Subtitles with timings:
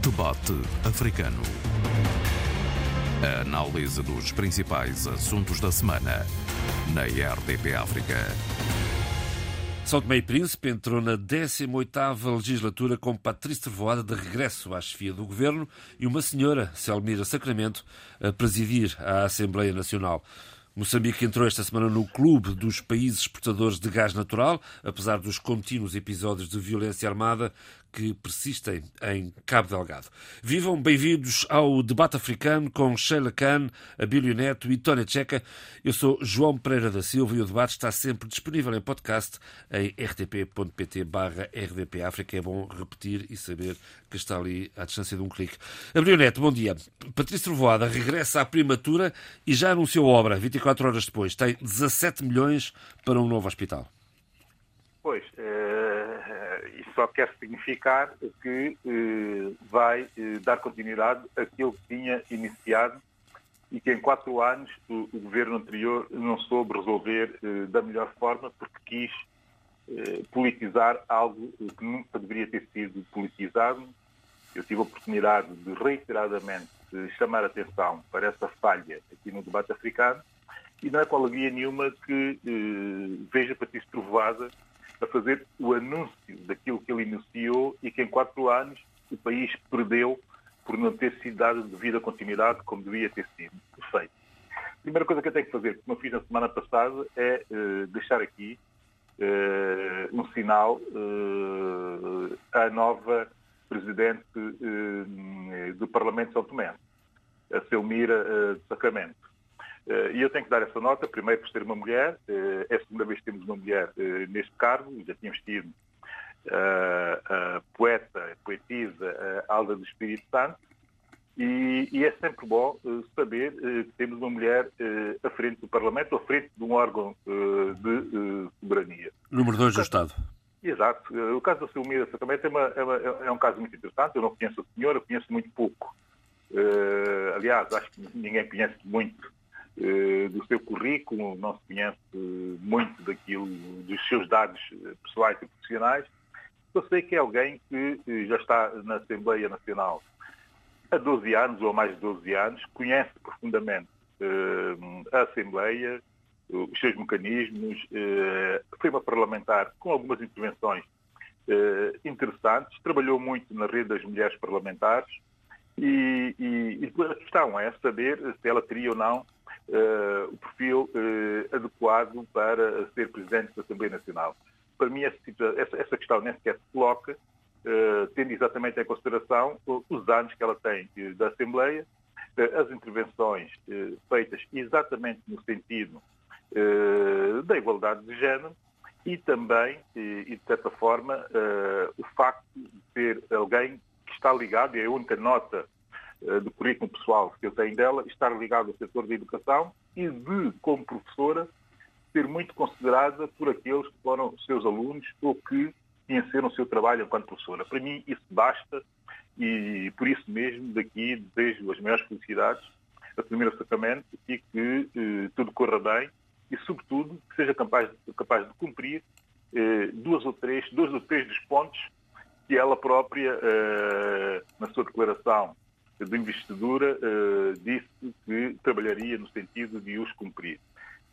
[0.00, 1.42] Debate Africano.
[3.22, 6.26] A análise dos principais assuntos da semana
[6.94, 8.16] na RDP África.
[9.84, 15.12] São Tomé e Príncipe entrou na 18ª legislatura com Patrícia Trevoada de regresso à chefia
[15.12, 15.68] do governo
[15.98, 17.84] e uma senhora, Selmira Sacramento,
[18.18, 20.24] a presidir a Assembleia Nacional.
[20.74, 25.96] Moçambique entrou esta semana no clube dos países exportadores de gás natural, apesar dos contínuos
[25.96, 27.52] episódios de violência armada
[27.92, 30.08] que persistem em Cabo Delgado.
[30.42, 35.42] Vivam bem-vindos ao debate africano com Sheila Khan, Abílio Neto e Tónia Checa.
[35.84, 39.38] Eu sou João Pereira da Silva e o debate está sempre disponível em podcast
[39.70, 41.48] em rtp.pt barra.
[41.52, 43.76] É bom repetir e saber
[44.08, 45.56] que está ali à distância de um clique.
[45.94, 46.76] Abílio Neto, bom dia.
[47.14, 49.12] Patrícia Trovoada regressa à primatura
[49.46, 51.34] e já anunciou obra 24 horas depois.
[51.34, 52.72] Tem 17 milhões
[53.04, 53.88] para um novo hospital.
[55.02, 55.89] Pois, uh,
[56.80, 58.12] isso só quer significar
[58.42, 63.00] que uh, vai uh, dar continuidade àquilo que tinha iniciado
[63.70, 68.80] e que em quatro anos o, governo anterior não soube resolver da melhor forma porque
[68.84, 69.12] quis
[70.32, 73.88] politizar algo que nunca deveria ter sido politizado.
[74.56, 76.68] Eu tive a oportunidade de reiteradamente
[77.16, 80.20] chamar a atenção para essa falha aqui no debate africano
[80.82, 82.40] e não é com alegria nenhuma que
[83.32, 84.50] veja Patrício Trovoada
[85.00, 88.78] a fazer o anúncio daquilo que ele iniciou e que em quatro anos
[89.10, 90.18] o país perdeu
[90.64, 93.52] por não ter sido dado devida continuidade como devia ter sido
[93.90, 94.12] feito.
[94.52, 97.44] A primeira coisa que eu tenho que fazer, como eu fiz na semana passada, é
[97.50, 98.58] uh, deixar aqui
[99.18, 103.28] uh, um sinal uh, à nova
[103.68, 104.24] Presidente
[105.76, 106.74] do Parlamento de São Tomé,
[107.52, 109.14] a Selmira de Sacramento.
[109.88, 112.76] Eh, e eu tenho que dar essa nota, primeiro por ser uma mulher, eh, é
[112.76, 115.68] a segunda vez que temos uma mulher eh, neste cargo, já tínhamos tido
[116.50, 120.58] a poeta, a poetisa Alda do Espírito Santo,
[121.36, 122.78] e, e, é sempre bom
[123.14, 124.70] saber que temos uma mulher
[125.22, 129.12] à frente do Parlamento, à frente de um órgão de soberania.
[129.30, 130.14] Número 2 do Estado.
[130.62, 131.14] Exato.
[131.36, 134.16] O caso da Silmira Sacramento é, uma, é, uma, é, um caso muito interessante.
[134.16, 135.94] Eu não conheço a senhora, conheço muito pouco.
[136.50, 139.30] Uh, aliás, acho que ninguém conhece muito
[140.30, 141.98] do seu currículo, não se conhece
[142.60, 146.04] muito daquilo, dos seus dados eh, pessoais e profissionais.
[146.74, 150.02] Eu sei que é alguém que eh, já está na Assembleia Nacional
[150.90, 153.88] há 12 anos ou há mais de 12 anos, conhece profundamente
[155.12, 156.02] a Assembleia,
[156.50, 157.78] os seus mecanismos,
[158.78, 160.84] foi uma parlamentar com algumas intervenções
[162.04, 165.08] interessantes, trabalhou muito na rede das mulheres parlamentares
[165.78, 169.24] e, e, e a questão é saber se ela teria ou não
[169.68, 174.36] uh, o perfil uh, adequado para ser Presidente da Assembleia Nacional.
[174.78, 175.18] Para mim, essa,
[175.76, 180.56] essa questão nem sequer se coloca, uh, tendo exatamente em consideração os anos que ela
[180.56, 181.86] tem da Assembleia,
[182.54, 183.50] as intervenções
[184.08, 186.00] feitas exatamente no sentido
[187.44, 188.56] da igualdade de género
[189.04, 191.26] e também, e de certa forma,
[191.98, 195.66] o facto de ser alguém que está ligado, e é a única nota
[196.42, 200.52] do currículo pessoal que eu tenho dela, estar ligado ao setor da educação e de,
[200.60, 201.48] como professora,
[202.12, 205.74] ser muito considerada por aqueles que foram seus alunos ou que
[206.06, 207.64] conheceram o seu trabalho enquanto professora.
[207.64, 208.82] Para mim, isso basta
[209.38, 212.62] e, por isso mesmo, daqui desejo as maiores felicidades
[213.16, 216.10] a primeiro sacramento e que eh, tudo corra bem
[216.50, 219.02] e, sobretudo, que seja capaz, capaz de cumprir
[219.54, 221.78] eh, duas ou três, dois ou três dos pontos
[222.48, 225.54] que ela própria, eh, na sua declaração
[226.04, 230.58] de investidura uh, disse que trabalharia no sentido de os cumprir.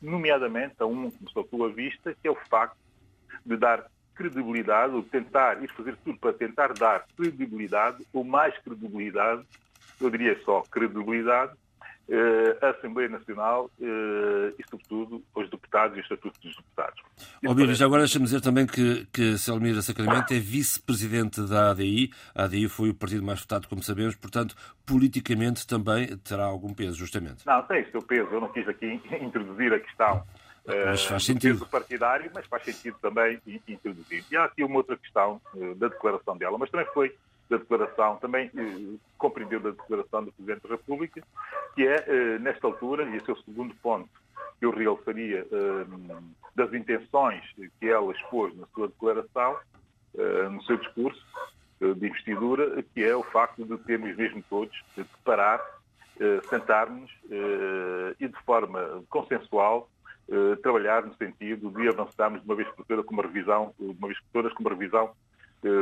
[0.01, 2.77] Nomeadamente a um que me saltou à vista, que é o facto
[3.45, 9.43] de dar credibilidade, ou tentar, e fazer tudo para tentar dar credibilidade, ou mais credibilidade,
[10.01, 11.53] eu diria só credibilidade,
[12.61, 17.01] a Assembleia Nacional uh, e, sobretudo, os deputados e os estatutos dos deputados.
[17.45, 22.11] Ó, Bíblia, já agora deixa-me dizer também que, que Selmira Sacramento é vice-presidente da ADI.
[22.33, 24.55] A ADI foi o partido mais votado, como sabemos, portanto,
[24.85, 27.45] politicamente também terá algum peso, justamente.
[27.45, 28.29] Não, tem o seu peso.
[28.31, 30.23] Eu não quis aqui introduzir a questão
[30.65, 31.65] mas faz uh, sentido.
[31.65, 34.25] partidário, mas faz sentido também introduzir.
[34.29, 35.39] E há aqui uma outra questão
[35.77, 37.15] da declaração dela, mas também foi
[37.49, 41.21] da declaração, também eh, compreendeu da declaração do Presidente da República,
[41.75, 44.09] que é, eh, nesta altura, e esse é o segundo ponto
[44.59, 45.85] que eu realçaria eh,
[46.55, 47.43] das intenções
[47.79, 49.57] que ela expôs na sua declaração,
[50.17, 51.23] eh, no seu discurso
[51.79, 55.61] eh, de investidura, que é o facto de termos mesmo todos de parar,
[56.19, 57.11] eh, sentarmos
[58.19, 59.89] e de forma consensual
[60.61, 64.19] trabalhar no sentido de avançarmos de uma vez por todas com uma revisão, uma vez
[64.19, 65.11] por todas com uma revisão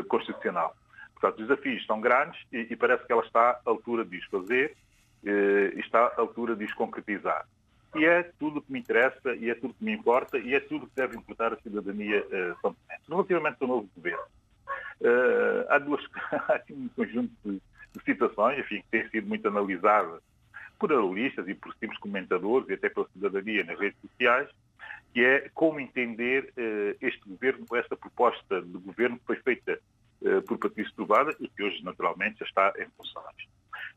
[0.08, 0.76] constitucional.
[1.26, 4.26] Portanto, os desafios são grandes e, e, parece que ela está à altura de os
[4.26, 4.76] fazer
[5.26, 7.48] eh, está à altura de os concretizar.
[7.96, 10.86] E é tudo que me interessa, e é tudo que me importa, e é tudo
[10.86, 12.24] que deve importar a cidadania
[12.62, 12.76] são
[13.10, 14.24] Relativamente ao novo governo,
[15.02, 17.62] uh, há, duas, há um conjunto de,
[17.94, 20.22] de situações, enfim, que têm sido muito analisadas
[20.78, 24.50] por analistas e por simples comentadores e até pela cidadania nas redes sociais,
[25.14, 26.54] que é como entender
[27.00, 29.80] este governo, esta proposta de governo que foi feita
[30.48, 33.26] por Patrício Trovada e que hoje, naturalmente, já está em funções.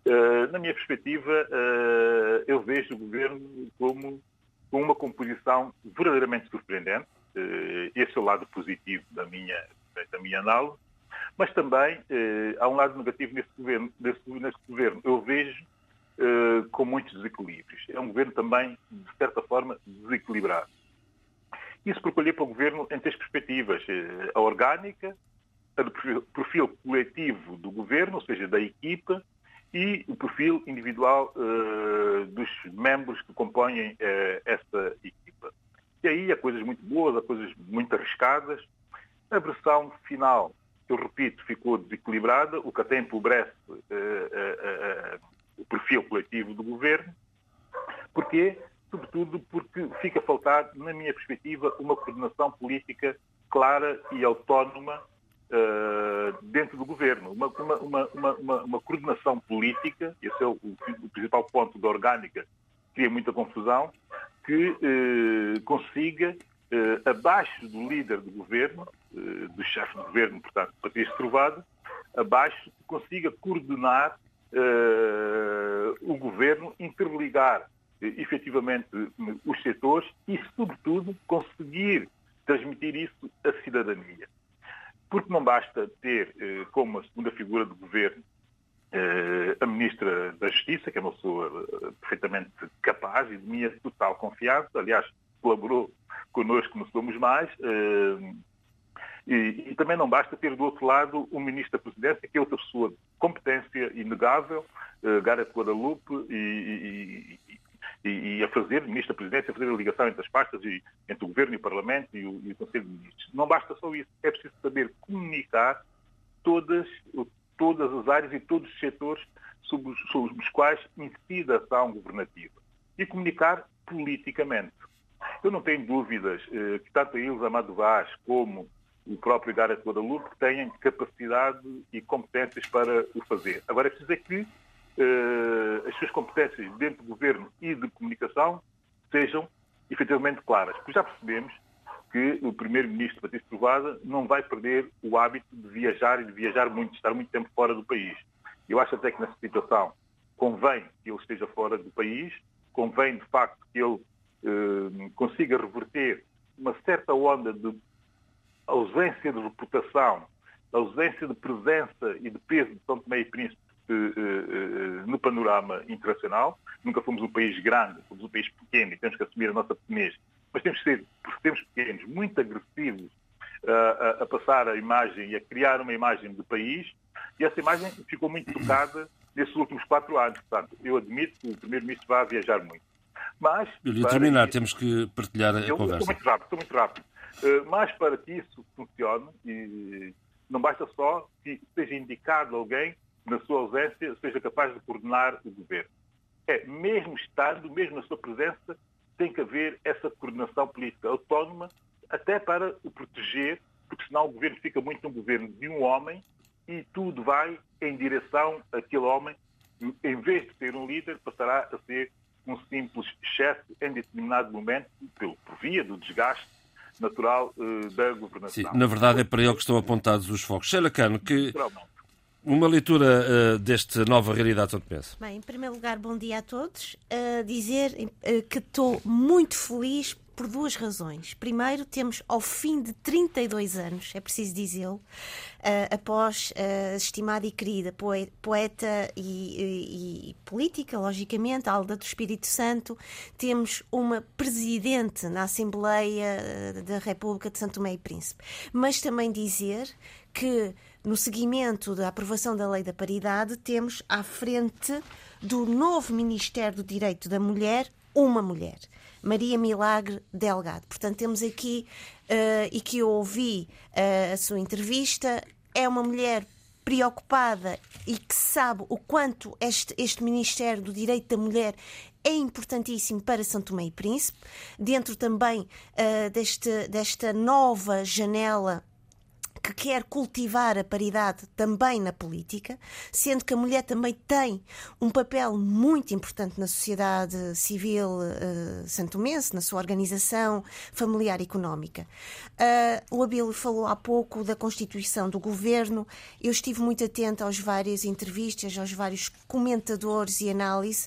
[0.07, 1.49] Uh, na minha perspectiva,
[2.47, 4.23] eu vejo o governo como,
[4.71, 7.07] com uma composição verdadeiramente surpreendente.
[7.95, 9.57] esse é o lado positivo da minha,
[10.11, 10.77] da minha análise.
[11.37, 11.99] Mas também
[12.59, 13.93] há um lado negativo nesse governo.
[14.01, 14.21] Nesse
[14.69, 15.01] governo.
[15.05, 15.65] Eu vejo
[16.71, 17.85] com muitos desequilíbrios.
[17.91, 20.69] É um governo também, de certa forma, desequilibrado.
[21.89, 23.83] Isso porque olhei para o governo em três perspectivas.
[23.89, 25.17] Eh, a orgânica,
[25.83, 29.23] do perfil coletivo do governo, ou seja, da equipa,
[29.73, 33.97] e o perfil individual uh, dos membros que compõem uh,
[34.45, 35.53] essa equipa.
[36.03, 38.65] E aí há coisas muito boas, há coisas muito arriscadas.
[39.31, 40.55] A versão final,
[40.89, 45.21] eu repito, ficou desequilibrada, o que até empobrece uh,
[45.59, 47.15] o perfil coletivo do governo.
[48.15, 48.57] Porquê?
[48.91, 53.17] sobretudo porque fica a faltar, na minha perspectiva, uma coordenação política
[53.51, 55.01] clara e autónoma
[56.43, 57.33] dentro do governo.
[57.33, 62.47] Uma, uma, uma, uma, coordenação política, esse é o, o, principal ponto da orgânica,
[62.95, 63.91] cria muita confusão,
[64.45, 66.37] que uh, consiga,
[66.73, 71.65] uh, abaixo do líder do governo, do chefe do governo, portanto, Patrício Trovado,
[72.15, 74.19] abaixo, consiga coordenar
[76.03, 77.69] o governo, interligar
[78.01, 78.87] efetivamente
[79.45, 82.09] os setores e, sobretudo, conseguir
[82.47, 84.29] transmitir isso à cidadania.
[85.11, 88.23] Porque não basta ter eh, como a segunda figura do governo
[88.93, 92.51] eh, a Ministra da Justiça, que é uma pessoa eh, perfeitamente
[92.83, 95.07] capaz e de minha total confiança, aliás,
[95.41, 95.91] colaborou
[96.33, 97.49] connosco no Somos Mais,
[99.27, 102.41] e, e, também não basta ter do outro lado o Ministro da Presidência, que é
[102.41, 104.65] outra pessoa de competência inegável,
[105.23, 107.59] Gareth Guadalupe, e, e,
[108.05, 111.25] e, a fazer, ministro da Presidência, a fazer a ligação entre as pastas, e, entre
[111.25, 113.31] o Governo e o Parlamento e o, e o Conselho de Ministros.
[113.35, 115.83] Não basta só isso, é preciso saber comunicar
[116.43, 116.87] todas,
[117.57, 119.25] todas as áreas e todos os setores
[119.63, 122.55] sobre os, sobre os quais incide a ação governativa.
[122.97, 124.73] E comunicar politicamente.
[125.43, 128.69] Eu não tenho dúvidas eh, que tanto a Ilza Amado Vaz como
[129.07, 131.61] o próprio Gareth Guadalupe têm capacidade
[131.93, 133.63] e competências para o fazer.
[133.67, 134.47] Agora é preciso é que
[135.87, 138.61] as suas competências dentro do governo e de comunicação
[139.11, 139.49] sejam
[139.91, 140.77] efetivamente claras.
[140.77, 141.53] Porque já percebemos
[142.11, 146.71] que o primeiro-ministro Patrício Trovada não vai perder o hábito de viajar e de viajar
[146.71, 148.17] muito, de estar muito tempo fora do país.
[148.69, 149.93] Eu acho até que nessa situação
[150.37, 152.33] convém que ele esteja fora do país,
[152.73, 154.01] convém de facto que ele
[154.45, 156.25] eh, consiga reverter
[156.57, 157.75] uma certa onda de
[158.67, 160.27] ausência de reputação,
[160.73, 163.68] ausência de presença e de peso de São Tomé e Príncipe eh, eh,
[165.07, 166.59] no panorama internacional.
[166.85, 169.75] Nunca fomos um país grande, fomos um país pequeno e temos que assumir a nossa
[169.75, 170.15] pequenez.
[170.53, 173.11] Mas temos que ser, por sermos pequenos, muito agressivos
[173.67, 176.87] a, a, passar a imagem e a criar uma imagem de país.
[177.39, 180.39] E essa imagem ficou muito tocada nesses últimos quatro anos.
[180.41, 182.83] Portanto, eu admito que o Primeiro-Ministro vai viajar muito.
[183.41, 183.69] Mas.
[183.85, 186.03] E terminar, temos que partilhar a eu, conversa.
[186.03, 187.05] Estou muito rápido, estou muito rápido.
[187.43, 190.13] Uh, mas para que isso funcione, e
[190.51, 192.97] não basta só que seja indicado alguém
[193.29, 195.91] na sua ausência, seja capaz de coordenar o governo.
[196.47, 198.77] É, mesmo estando, mesmo na sua presença,
[199.17, 201.69] tem que haver essa coordenação política autónoma,
[202.09, 206.23] até para o proteger, porque senão o governo fica muito um governo de um homem
[206.67, 209.35] e tudo vai em direção àquele homem.
[210.03, 212.11] Em vez de ser um líder, passará a ser
[212.47, 213.07] um simples
[213.37, 216.47] chefe em determinado momento, pelo, por via do desgaste
[216.99, 218.65] natural uh, da governação.
[218.65, 220.69] Sim, na verdade é para ele que estão apontados os focos.
[220.69, 221.53] Sheila Cano, que
[222.49, 225.03] uma leitura uh, desta nova realidade São Tomé.
[225.21, 226.95] Bem, em primeiro lugar, bom dia a todos.
[227.13, 231.35] Uh, dizer uh, que estou muito feliz por duas razões.
[231.35, 237.51] Primeiro, temos ao fim de 32 anos, é preciso dizê-lo, uh, após a estimada e
[237.51, 242.97] querida poeta e, e, e, política, logicamente, Alda do Espírito Santo,
[243.37, 248.43] temos uma presidente na Assembleia da República de Santo Tomé e Príncipe.
[248.73, 249.89] Mas também dizer
[250.33, 250.73] que
[251.09, 254.93] no seguimento da aprovação da Lei da Paridade, temos à frente
[255.41, 258.79] do novo Ministério do Direito da Mulher uma mulher.
[259.23, 260.87] Maria Milagre Delgado.
[260.87, 261.87] Portanto, temos aqui,
[262.25, 265.43] uh, e que eu ouvi uh, a sua entrevista,
[265.75, 266.47] é uma mulher
[266.85, 271.75] preocupada e que sabe o quanto este, este Ministério do Direito da Mulher
[272.23, 274.39] é importantíssimo para São Tomé e Príncipe,
[274.79, 278.85] dentro também uh, deste, desta nova janela
[279.63, 282.79] que quer cultivar a paridade também na política,
[283.13, 284.63] sendo que a mulher também tem
[285.01, 290.63] um papel muito importante na sociedade civil uh, santomense, na sua organização
[290.93, 292.07] familiar e económica.
[292.55, 296.07] Uh, o Abílio falou há pouco da constituição do governo.
[296.41, 301.07] Eu estive muito atenta às várias entrevistas, aos vários comentadores e análise.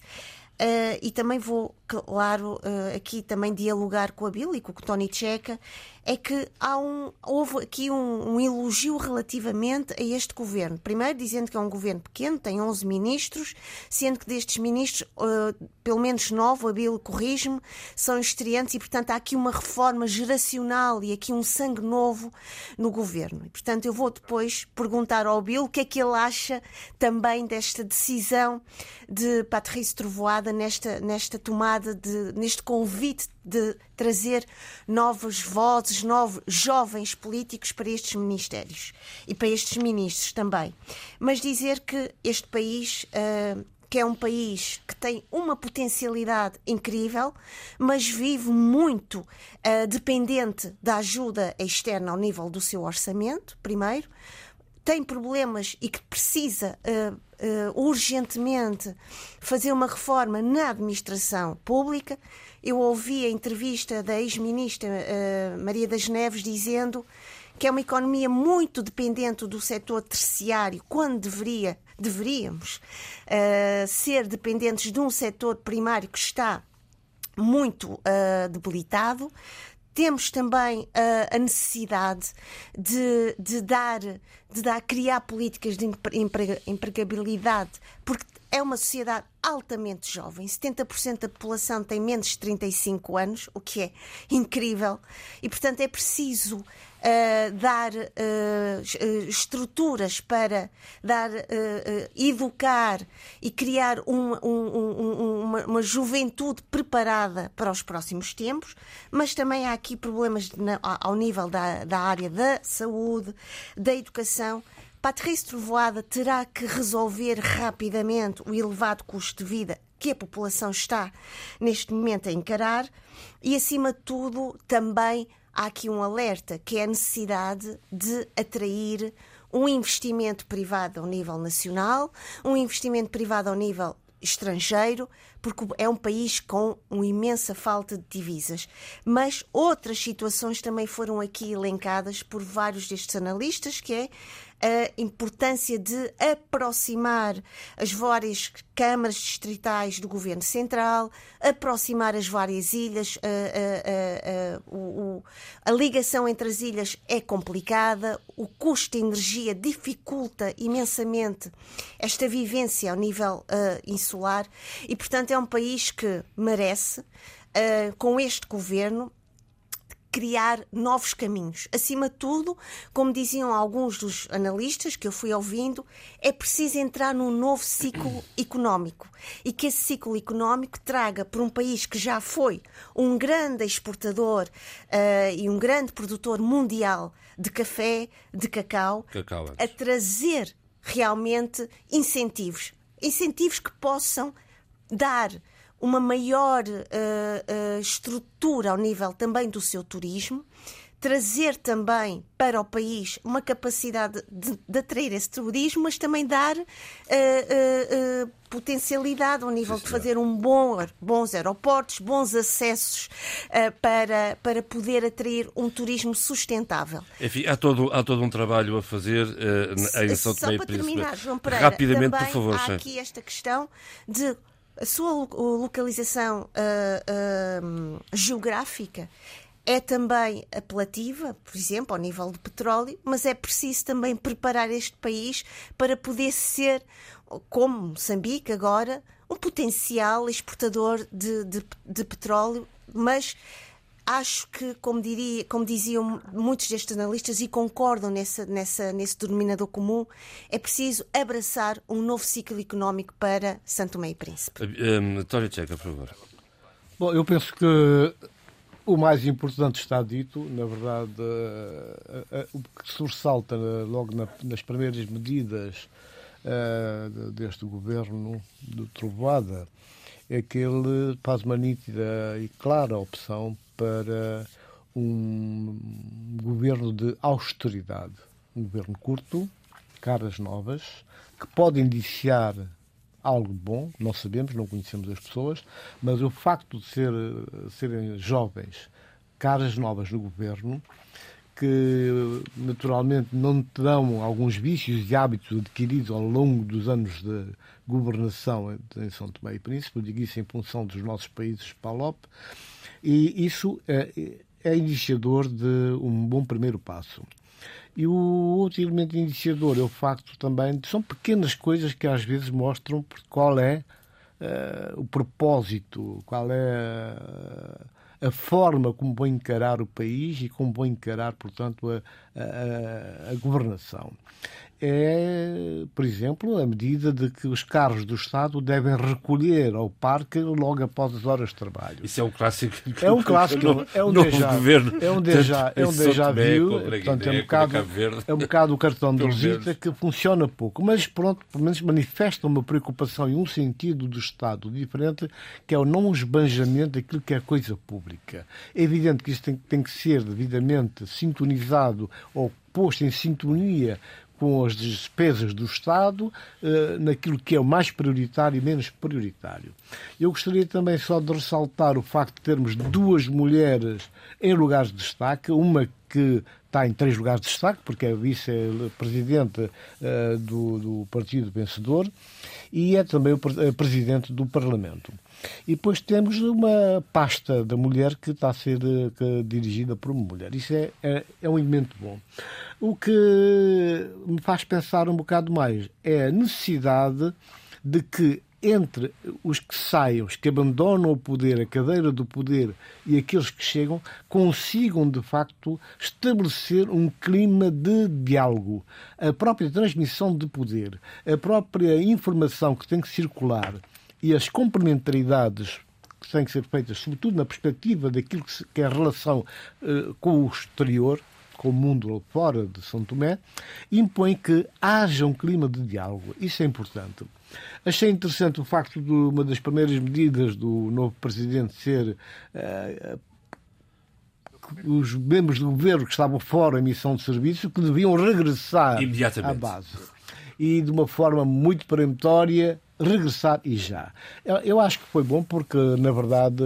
[0.62, 4.75] Uh, e também vou, claro, uh, aqui também dialogar com a Bill e com o
[4.75, 5.60] Tony Checa
[6.03, 10.79] é que há um, houve aqui um, um, elogio relativamente a este governo.
[10.79, 13.53] Primeiro, dizendo que é um governo pequeno, tem 11 ministros,
[13.89, 17.60] sendo que destes ministros, uh, pelo menos 9, a Bíblia corrige-me,
[17.95, 22.31] são estreantes e, portanto, há aqui uma reforma geracional e aqui um sangue novo
[22.77, 23.43] no governo.
[23.45, 26.63] E, portanto, eu vou depois perguntar ao Bill o que é que ele acha
[26.98, 28.62] também desta decisão
[29.07, 34.45] de Patrícia Trovoada nesta, nesta tomada, de, neste convite de trazer
[34.88, 38.93] novas vozes, novos jovens políticos para estes ministérios
[39.27, 40.73] e para estes ministros também.
[41.19, 43.05] Mas dizer que este país.
[43.05, 47.33] Uh, que é um país que tem uma potencialidade incrível,
[47.77, 54.07] mas vive muito uh, dependente da ajuda externa ao nível do seu orçamento, primeiro.
[54.83, 58.95] Tem problemas e que precisa uh, uh, urgentemente
[59.39, 62.17] fazer uma reforma na administração pública
[62.63, 67.05] eu ouvi a entrevista da ex-ministra uh, Maria das Neves dizendo
[67.57, 72.81] que é uma economia muito dependente do setor terciário, quando deveria, deveríamos
[73.88, 76.63] ser dependentes de um setor primário que está
[77.38, 78.00] muito
[78.50, 79.31] debilitado.
[79.93, 82.31] Temos também uh, a necessidade
[82.77, 85.86] de, de, dar, de dar, criar políticas de
[86.65, 87.71] empregabilidade,
[88.05, 90.45] porque é uma sociedade altamente jovem.
[90.45, 93.91] 70% da população tem menos de 35 anos, o que é
[94.29, 95.00] incrível.
[95.41, 96.63] E, portanto, é preciso
[97.01, 100.70] uh, dar uh, estruturas para
[101.03, 101.29] dar,
[102.15, 103.01] educar
[103.41, 108.75] e criar um, um, uma, uma, juventude preparada para os próximos tempos.
[109.10, 113.34] Mas também há aqui problemas na, ao nível da, da área da saúde,
[113.75, 114.63] da educação
[115.01, 121.12] Patrícia Trovoada terá que resolver rapidamente o elevado custo de vida que a população está
[121.60, 122.88] neste momento a encarar
[123.41, 129.13] e, acima de tudo, também há aqui um alerta que é a necessidade de atrair
[129.53, 132.12] um investimento privado ao nível nacional,
[132.43, 135.10] um investimento privado ao nível estrangeiro,
[135.41, 138.70] porque é um país com uma imensa falta de divisas.
[139.03, 144.10] Mas outras situações também foram aqui elencadas por vários destes analistas, que é
[144.61, 147.41] a importância de aproximar
[147.75, 153.17] as várias câmaras distritais do governo central, aproximar as várias ilhas.
[153.23, 154.57] A, a,
[155.67, 161.51] a, a, ligação entre as ilhas é complicada, o custo de energia dificulta imensamente
[161.97, 163.43] esta vivência ao nível
[163.85, 164.45] insular
[164.87, 167.03] e, portanto, é um país que merece.
[167.51, 169.11] Uh, com este governo
[170.11, 171.67] criar novos caminhos.
[171.73, 172.57] Acima de tudo,
[172.93, 175.85] como diziam alguns dos analistas que eu fui ouvindo,
[176.19, 179.07] é preciso entrar num novo ciclo económico
[179.45, 182.61] e que esse ciclo económico traga para um país que já foi
[182.95, 189.67] um grande exportador uh, e um grande produtor mundial de café, de cacau, cacau a
[189.67, 192.73] trazer realmente incentivos.
[193.01, 194.33] Incentivos que possam
[194.89, 195.31] dar
[195.81, 200.45] uma maior uh, uh, estrutura ao nível também do seu turismo,
[201.00, 206.55] trazer também para o país uma capacidade de, de atrair esse turismo, mas também dar
[206.55, 213.09] uh, potencialidade ao nível Sim, de fazer um bom, bons aeroportos, bons acessos
[213.81, 217.01] para, para poder atrair um turismo sustentável.
[217.19, 219.25] Enfim, há todo, há todo um trabalho a fazer
[220.03, 220.85] em São Tomé e Príncipe.
[220.85, 222.55] Terminar, João Pereira, Rapidamente, por favor.
[222.55, 223.69] Há aqui esta questão
[224.05, 224.35] de
[224.81, 229.07] a sua localização uh, uh, geográfica
[229.63, 234.97] é também apelativa, por exemplo, ao nível de petróleo, mas é preciso também preparar este
[234.97, 235.45] país
[235.77, 236.83] para poder ser,
[237.47, 243.38] como Moçambique agora, um potencial exportador de, de, de petróleo, mas
[244.05, 249.67] acho que, como, diria, como diziam muitos destes analistas e concordam nessa, nessa, nesse denominador
[249.67, 250.05] comum,
[250.50, 254.63] é preciso abraçar um novo ciclo económico para Santo e Príncipe.
[254.63, 256.10] Um, Tório Tcheca, por favor.
[257.00, 258.13] Bom, eu penso que
[258.86, 264.62] O mais importante está dito, na verdade, uh, uh, o que sobressalta logo na, nas
[264.62, 265.88] primeiras medidas
[267.34, 269.67] deste governo do Trovada
[270.27, 274.45] é que ele faz uma nítida e clara opção para
[274.95, 275.75] um
[276.43, 278.13] governo de austeridade.
[278.55, 279.50] Um governo curto,
[280.00, 281.03] caras novas,
[281.39, 282.53] que pode indiciar
[283.23, 285.63] algo bom, não sabemos, não conhecemos as pessoas,
[286.01, 287.11] mas o facto de ser,
[287.71, 288.88] serem jovens,
[289.39, 290.81] caras novas no governo,
[291.55, 297.45] que naturalmente não terão alguns vícios e hábitos adquiridos ao longo dos anos de
[297.88, 302.17] governação em São Tomé e Príncipe, digo isso em função dos nossos países PALOP,
[303.03, 304.12] e isso é,
[304.63, 305.65] é indiciador de
[306.01, 307.24] um bom primeiro passo.
[307.96, 312.24] E o outro elemento iniciador é o facto também de são pequenas coisas que às
[312.24, 313.84] vezes mostram qual é
[314.39, 317.15] uh, o propósito, qual é
[318.22, 322.01] uh, a forma como vão encarar o país e como vão encarar, portanto, a,
[322.39, 324.13] a, a governação
[324.81, 330.39] é, por exemplo, a medida de que os carros do Estado devem recolher ao parque
[330.39, 332.00] logo após as horas de trabalho.
[332.03, 332.75] Isso é um clássico.
[333.00, 334.93] É um clássico, no, é um déjà, governo.
[335.00, 337.77] É um déjà, é um déjà vu, portanto, é um bocado,
[338.27, 342.47] é um bocado o cartão de visita que funciona pouco, mas pronto, pelo menos manifesta
[342.47, 345.29] uma preocupação e um sentido do Estado diferente,
[345.67, 348.47] que é o não esbanjamento daquilo que é coisa pública.
[348.73, 354.00] É evidente que isso tem, tem que ser devidamente sintonizado ou posto em sintonia
[354.41, 356.33] com as despesas do Estado
[356.63, 359.71] eh, naquilo que é o mais prioritário e menos prioritário.
[360.19, 364.10] Eu gostaria também só de ressaltar o facto de termos duas mulheres
[364.41, 369.61] em lugares de destaque, uma que está em três lugares de destaque, porque é vice-presidente
[369.61, 372.09] uh, do, do, Partido Vencedor
[372.71, 375.11] e é também o uh, presidente do Parlamento.
[375.67, 380.23] E depois temos uma pasta da mulher que está a ser uh, dirigida por uma
[380.23, 380.55] mulher.
[380.55, 382.17] Isso é, é, é um elemento bom.
[382.79, 383.11] O que
[384.25, 387.33] me faz pensar um bocado mais é a necessidade
[387.83, 392.74] de que entre os que saiam, os que abandonam o poder, a cadeira do poder
[393.05, 398.85] e aqueles que chegam, consigam de facto estabelecer um clima de diálogo.
[399.17, 403.75] A própria transmissão de poder, a própria informação que tem que circular
[404.21, 405.79] e as complementaridades
[406.19, 409.43] que têm que ser feitas, sobretudo na perspectiva daquilo que é a relação
[409.81, 411.19] uh, com o exterior,
[411.57, 413.39] com o mundo fora de São Tomé,
[413.91, 416.35] impõe que haja um clima de diálogo.
[416.39, 417.25] Isso é importante.
[417.85, 422.16] Achei interessante o facto de uma das primeiras medidas do novo presidente ser
[422.55, 423.20] uh,
[424.85, 429.00] os membros do governo que estavam fora em missão de serviço que deviam regressar
[429.44, 429.90] à base.
[430.57, 434.11] E de uma forma muito peremptória, regressar e já.
[434.64, 436.64] Eu, acho que foi bom porque, na verdade,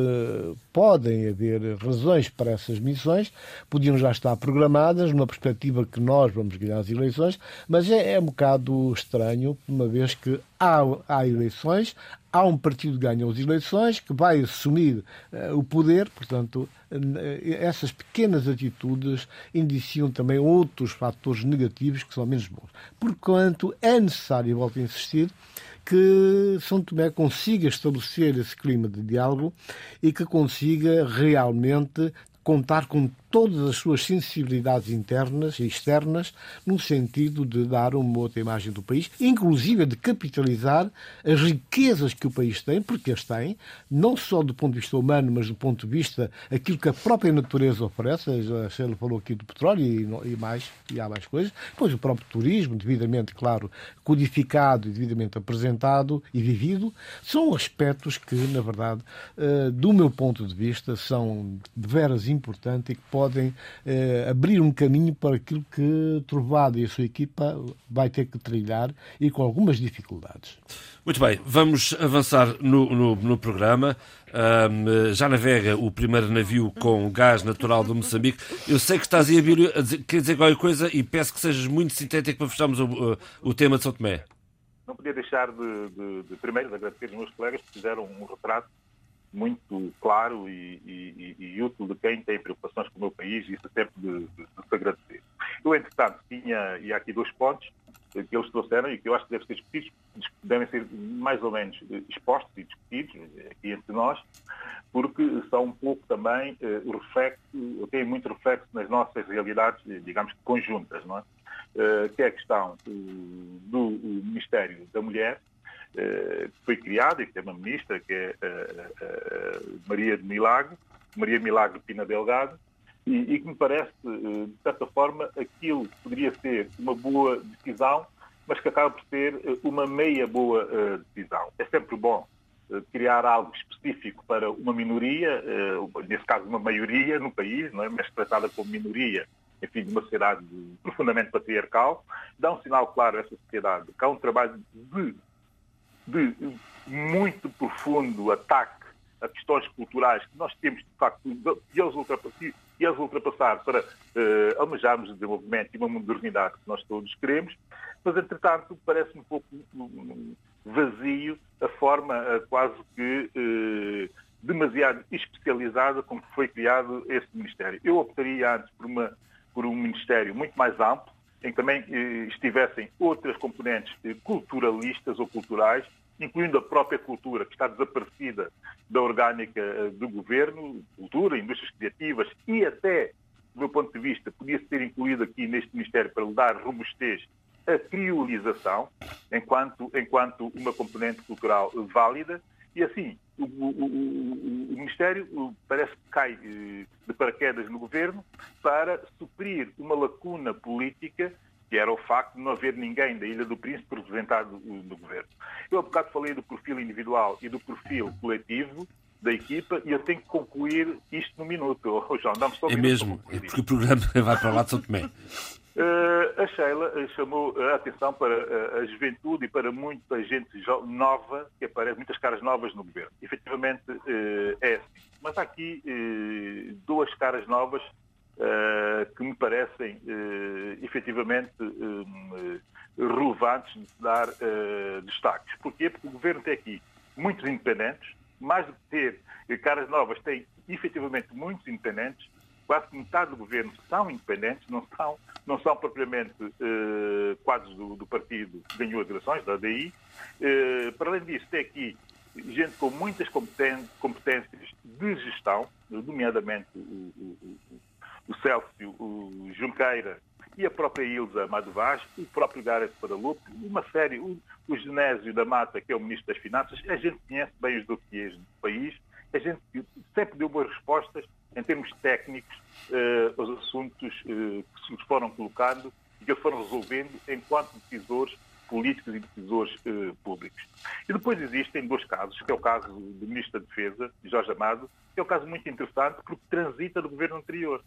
[0.72, 3.32] podem haver razões para essas missões,
[3.70, 8.20] podiam já estar programadas numa perspectiva que nós vamos ganhar as eleições, mas é, é
[8.20, 11.96] um bocado estranho, uma vez que há, há eleições,
[12.32, 16.98] há um partido que ganha as eleições, que vai assumir uh, o poder, portanto, uh,
[17.60, 22.70] essas pequenas atitudes indiciam também outros fatores negativos que são menos bons.
[23.00, 25.30] Porquanto é necessário, volto a insistir,
[25.86, 29.54] que São Tomé consiga estabelecer esse clima de diálogo
[30.02, 32.12] e que consiga realmente
[32.44, 36.34] contar com todas as suas sensibilidades internas e externas
[36.66, 40.90] no sentido de dar uma outra imagem do país, inclusive de capitalizar
[41.22, 43.58] as riquezas que o país tem, porque as tem,
[43.92, 46.94] não só do ponto de vista humano, mas do ponto de vista aquilo que a
[46.94, 48.30] própria natureza oferece.
[48.66, 49.84] A Sheila falou aqui do petróleo
[50.24, 51.52] e, mais, e há mais coisas.
[51.72, 53.70] Depois o próprio turismo, devidamente, claro,
[54.02, 59.02] codificado e devidamente apresentado e vivido, são aspectos que, na verdade,
[59.38, 63.54] eh, do meu ponto de vista, são de veras importantes e que podem podem
[63.86, 67.60] eh, abrir um caminho para aquilo que Trovado e a sua equipa
[67.90, 70.60] vai ter que trilhar e com algumas dificuldades.
[71.04, 73.98] Muito bem, vamos avançar no, no, no programa.
[74.34, 78.38] Um, já navega o primeiro navio com gás natural do Moçambique.
[78.68, 81.66] Eu sei que estás aí a, dizer, quer dizer qualquer coisa e peço que sejas
[81.68, 84.24] muito sintético para fecharmos o, o tema de São Tomé.
[84.88, 88.26] Não podia deixar de, de, de primeiro de agradecer os meus colegas que fizeram um
[88.26, 88.68] retrato
[89.36, 93.54] muito claro e, e, e, útil de quem tem preocupações com o meu país e
[93.54, 95.22] isso é sempre de, de, de se agradecer.
[95.64, 97.70] Eu, entretanto, tinha, e há aqui dois pontos
[98.12, 99.92] que eles trouxeram e que eu acho que devem ser discutidos,
[100.42, 101.78] devem ser mais ou menos
[102.10, 103.16] expostos e discutidos
[103.52, 104.18] aqui entre nós,
[104.94, 107.42] porque são um pouco também eh, o reflexo,
[107.92, 111.24] têm muito reflexo nas nossas realidades, digamos, conjuntas, não é?
[111.76, 113.90] Eh, que é a questão do
[114.24, 115.42] Ministério da Mulher,
[115.96, 118.36] que foi criada e que tem uma ministra, que é
[119.88, 120.78] Maria de Milagre,
[121.16, 122.60] Maria Milagre Pina Delgado,
[123.06, 128.06] e, e que me parece, de certa forma, aquilo poderia ser uma boa decisão,
[128.48, 130.68] mas que acaba por ser uma meia boa
[131.14, 131.52] decisão.
[131.58, 132.28] É sempre bom
[132.92, 135.44] criar algo específico para uma minoria,
[136.08, 137.90] nesse caso uma maioria no país, não é?
[137.90, 139.28] mas tratada como minoria,
[139.62, 140.46] enfim, de uma sociedade
[140.82, 142.04] profundamente patriarcal,
[142.38, 145.16] dá um sinal claro a essa sociedade que há um trabalho de,
[146.08, 146.36] de
[146.88, 148.86] muito profundo ataque
[149.22, 153.80] a questões culturais que nós temos, de facto, de as ultrapassar, de as ultrapassar para
[153.82, 157.56] uh, almejarmos o desenvolvimento e uma modernidade que nós todos queremos,
[158.04, 159.46] mas, entretanto, parece um pouco
[160.64, 167.80] vazio a forma uh, quase que uh, demasiado especializada com que foi criado esse Ministério.
[167.84, 169.18] Eu optaria antes por, uma,
[169.54, 171.84] por um Ministério muito mais amplo, em que também
[172.28, 173.94] estivessem outras componentes
[174.24, 175.86] culturalistas ou culturais,
[176.20, 178.52] incluindo a própria cultura, que está desaparecida
[178.90, 183.12] da orgânica eh, do governo, cultura, indústrias criativas e até,
[183.54, 187.22] do meu ponto de vista, podia ser incluído aqui neste Ministério para lhe dar robustez
[187.68, 188.90] a criolização,
[189.32, 192.42] enquanto, enquanto uma componente cultural válida,
[192.76, 198.24] e assim, o, o, o, o, Ministério parece que cai eh, de paraquedas no governo
[198.62, 201.34] para suprir uma lacuna política
[201.70, 205.28] que era o facto de não haver ninguém da Ilha do Príncipe representado no governo.
[205.72, 208.88] Eu há bocado falei do perfil individual e do perfil coletivo
[209.22, 212.06] da equipa e eu tenho que concluir isto no minuto.
[212.10, 214.82] Oh, João, só um É mesmo, é porque o programa vai para lá de São
[214.82, 215.10] Tomé.
[215.76, 220.50] Uh, a Sheila eh, chamou a atenção para uh, a juventude e para muita gente
[220.88, 223.12] nova que aparece, muitas caras novas no governo.
[223.22, 225.10] Efetivamente uh, é assim.
[225.22, 225.84] Mas há aqui
[226.86, 227.82] duas caras novas
[228.38, 232.62] uh, que me parecem uh, efetivamente uh,
[232.98, 235.54] relevantes de dar uh, destaques.
[235.58, 235.90] Porquê?
[235.90, 236.82] Porque o governo tem aqui
[237.18, 242.30] muitos independentes, mais do que ter caras novas, tem efetivamente muitos independentes,
[242.68, 248.06] quase metade do governo são independentes, não são, não são propriamente uh, quadros do, do,
[248.06, 249.94] partido que ganhou as eleições, da ADI.
[250.40, 251.98] Uh, para além disso, tem aqui
[252.36, 257.58] gente com muitas competências de gestão, nomeadamente o, o,
[258.28, 258.68] o Celso
[259.00, 260.20] o Junqueira
[260.58, 265.46] e a própria Ilza Madovaz, o próprio Gareth Paralupe, uma série, o, o Genésio da
[265.46, 268.96] Mata, que é o Ministro das Finanças, a gente conhece bem os dossiês do país,
[269.34, 269.60] a gente
[270.14, 271.26] sempre deu boas respostas
[271.56, 272.56] em termos técnicos
[272.90, 275.92] uh, aos assuntos uh, que se nos foram colocando
[276.22, 278.38] e que foram resolvendo enquanto decisores
[278.68, 280.62] políticos e decisores uh, públicos.
[281.08, 284.90] E depois existem dois casos, que é o caso do Ministro da Defesa, Jorge Amado,
[285.14, 287.84] que é um caso muito interessante porque transita do governo anterior.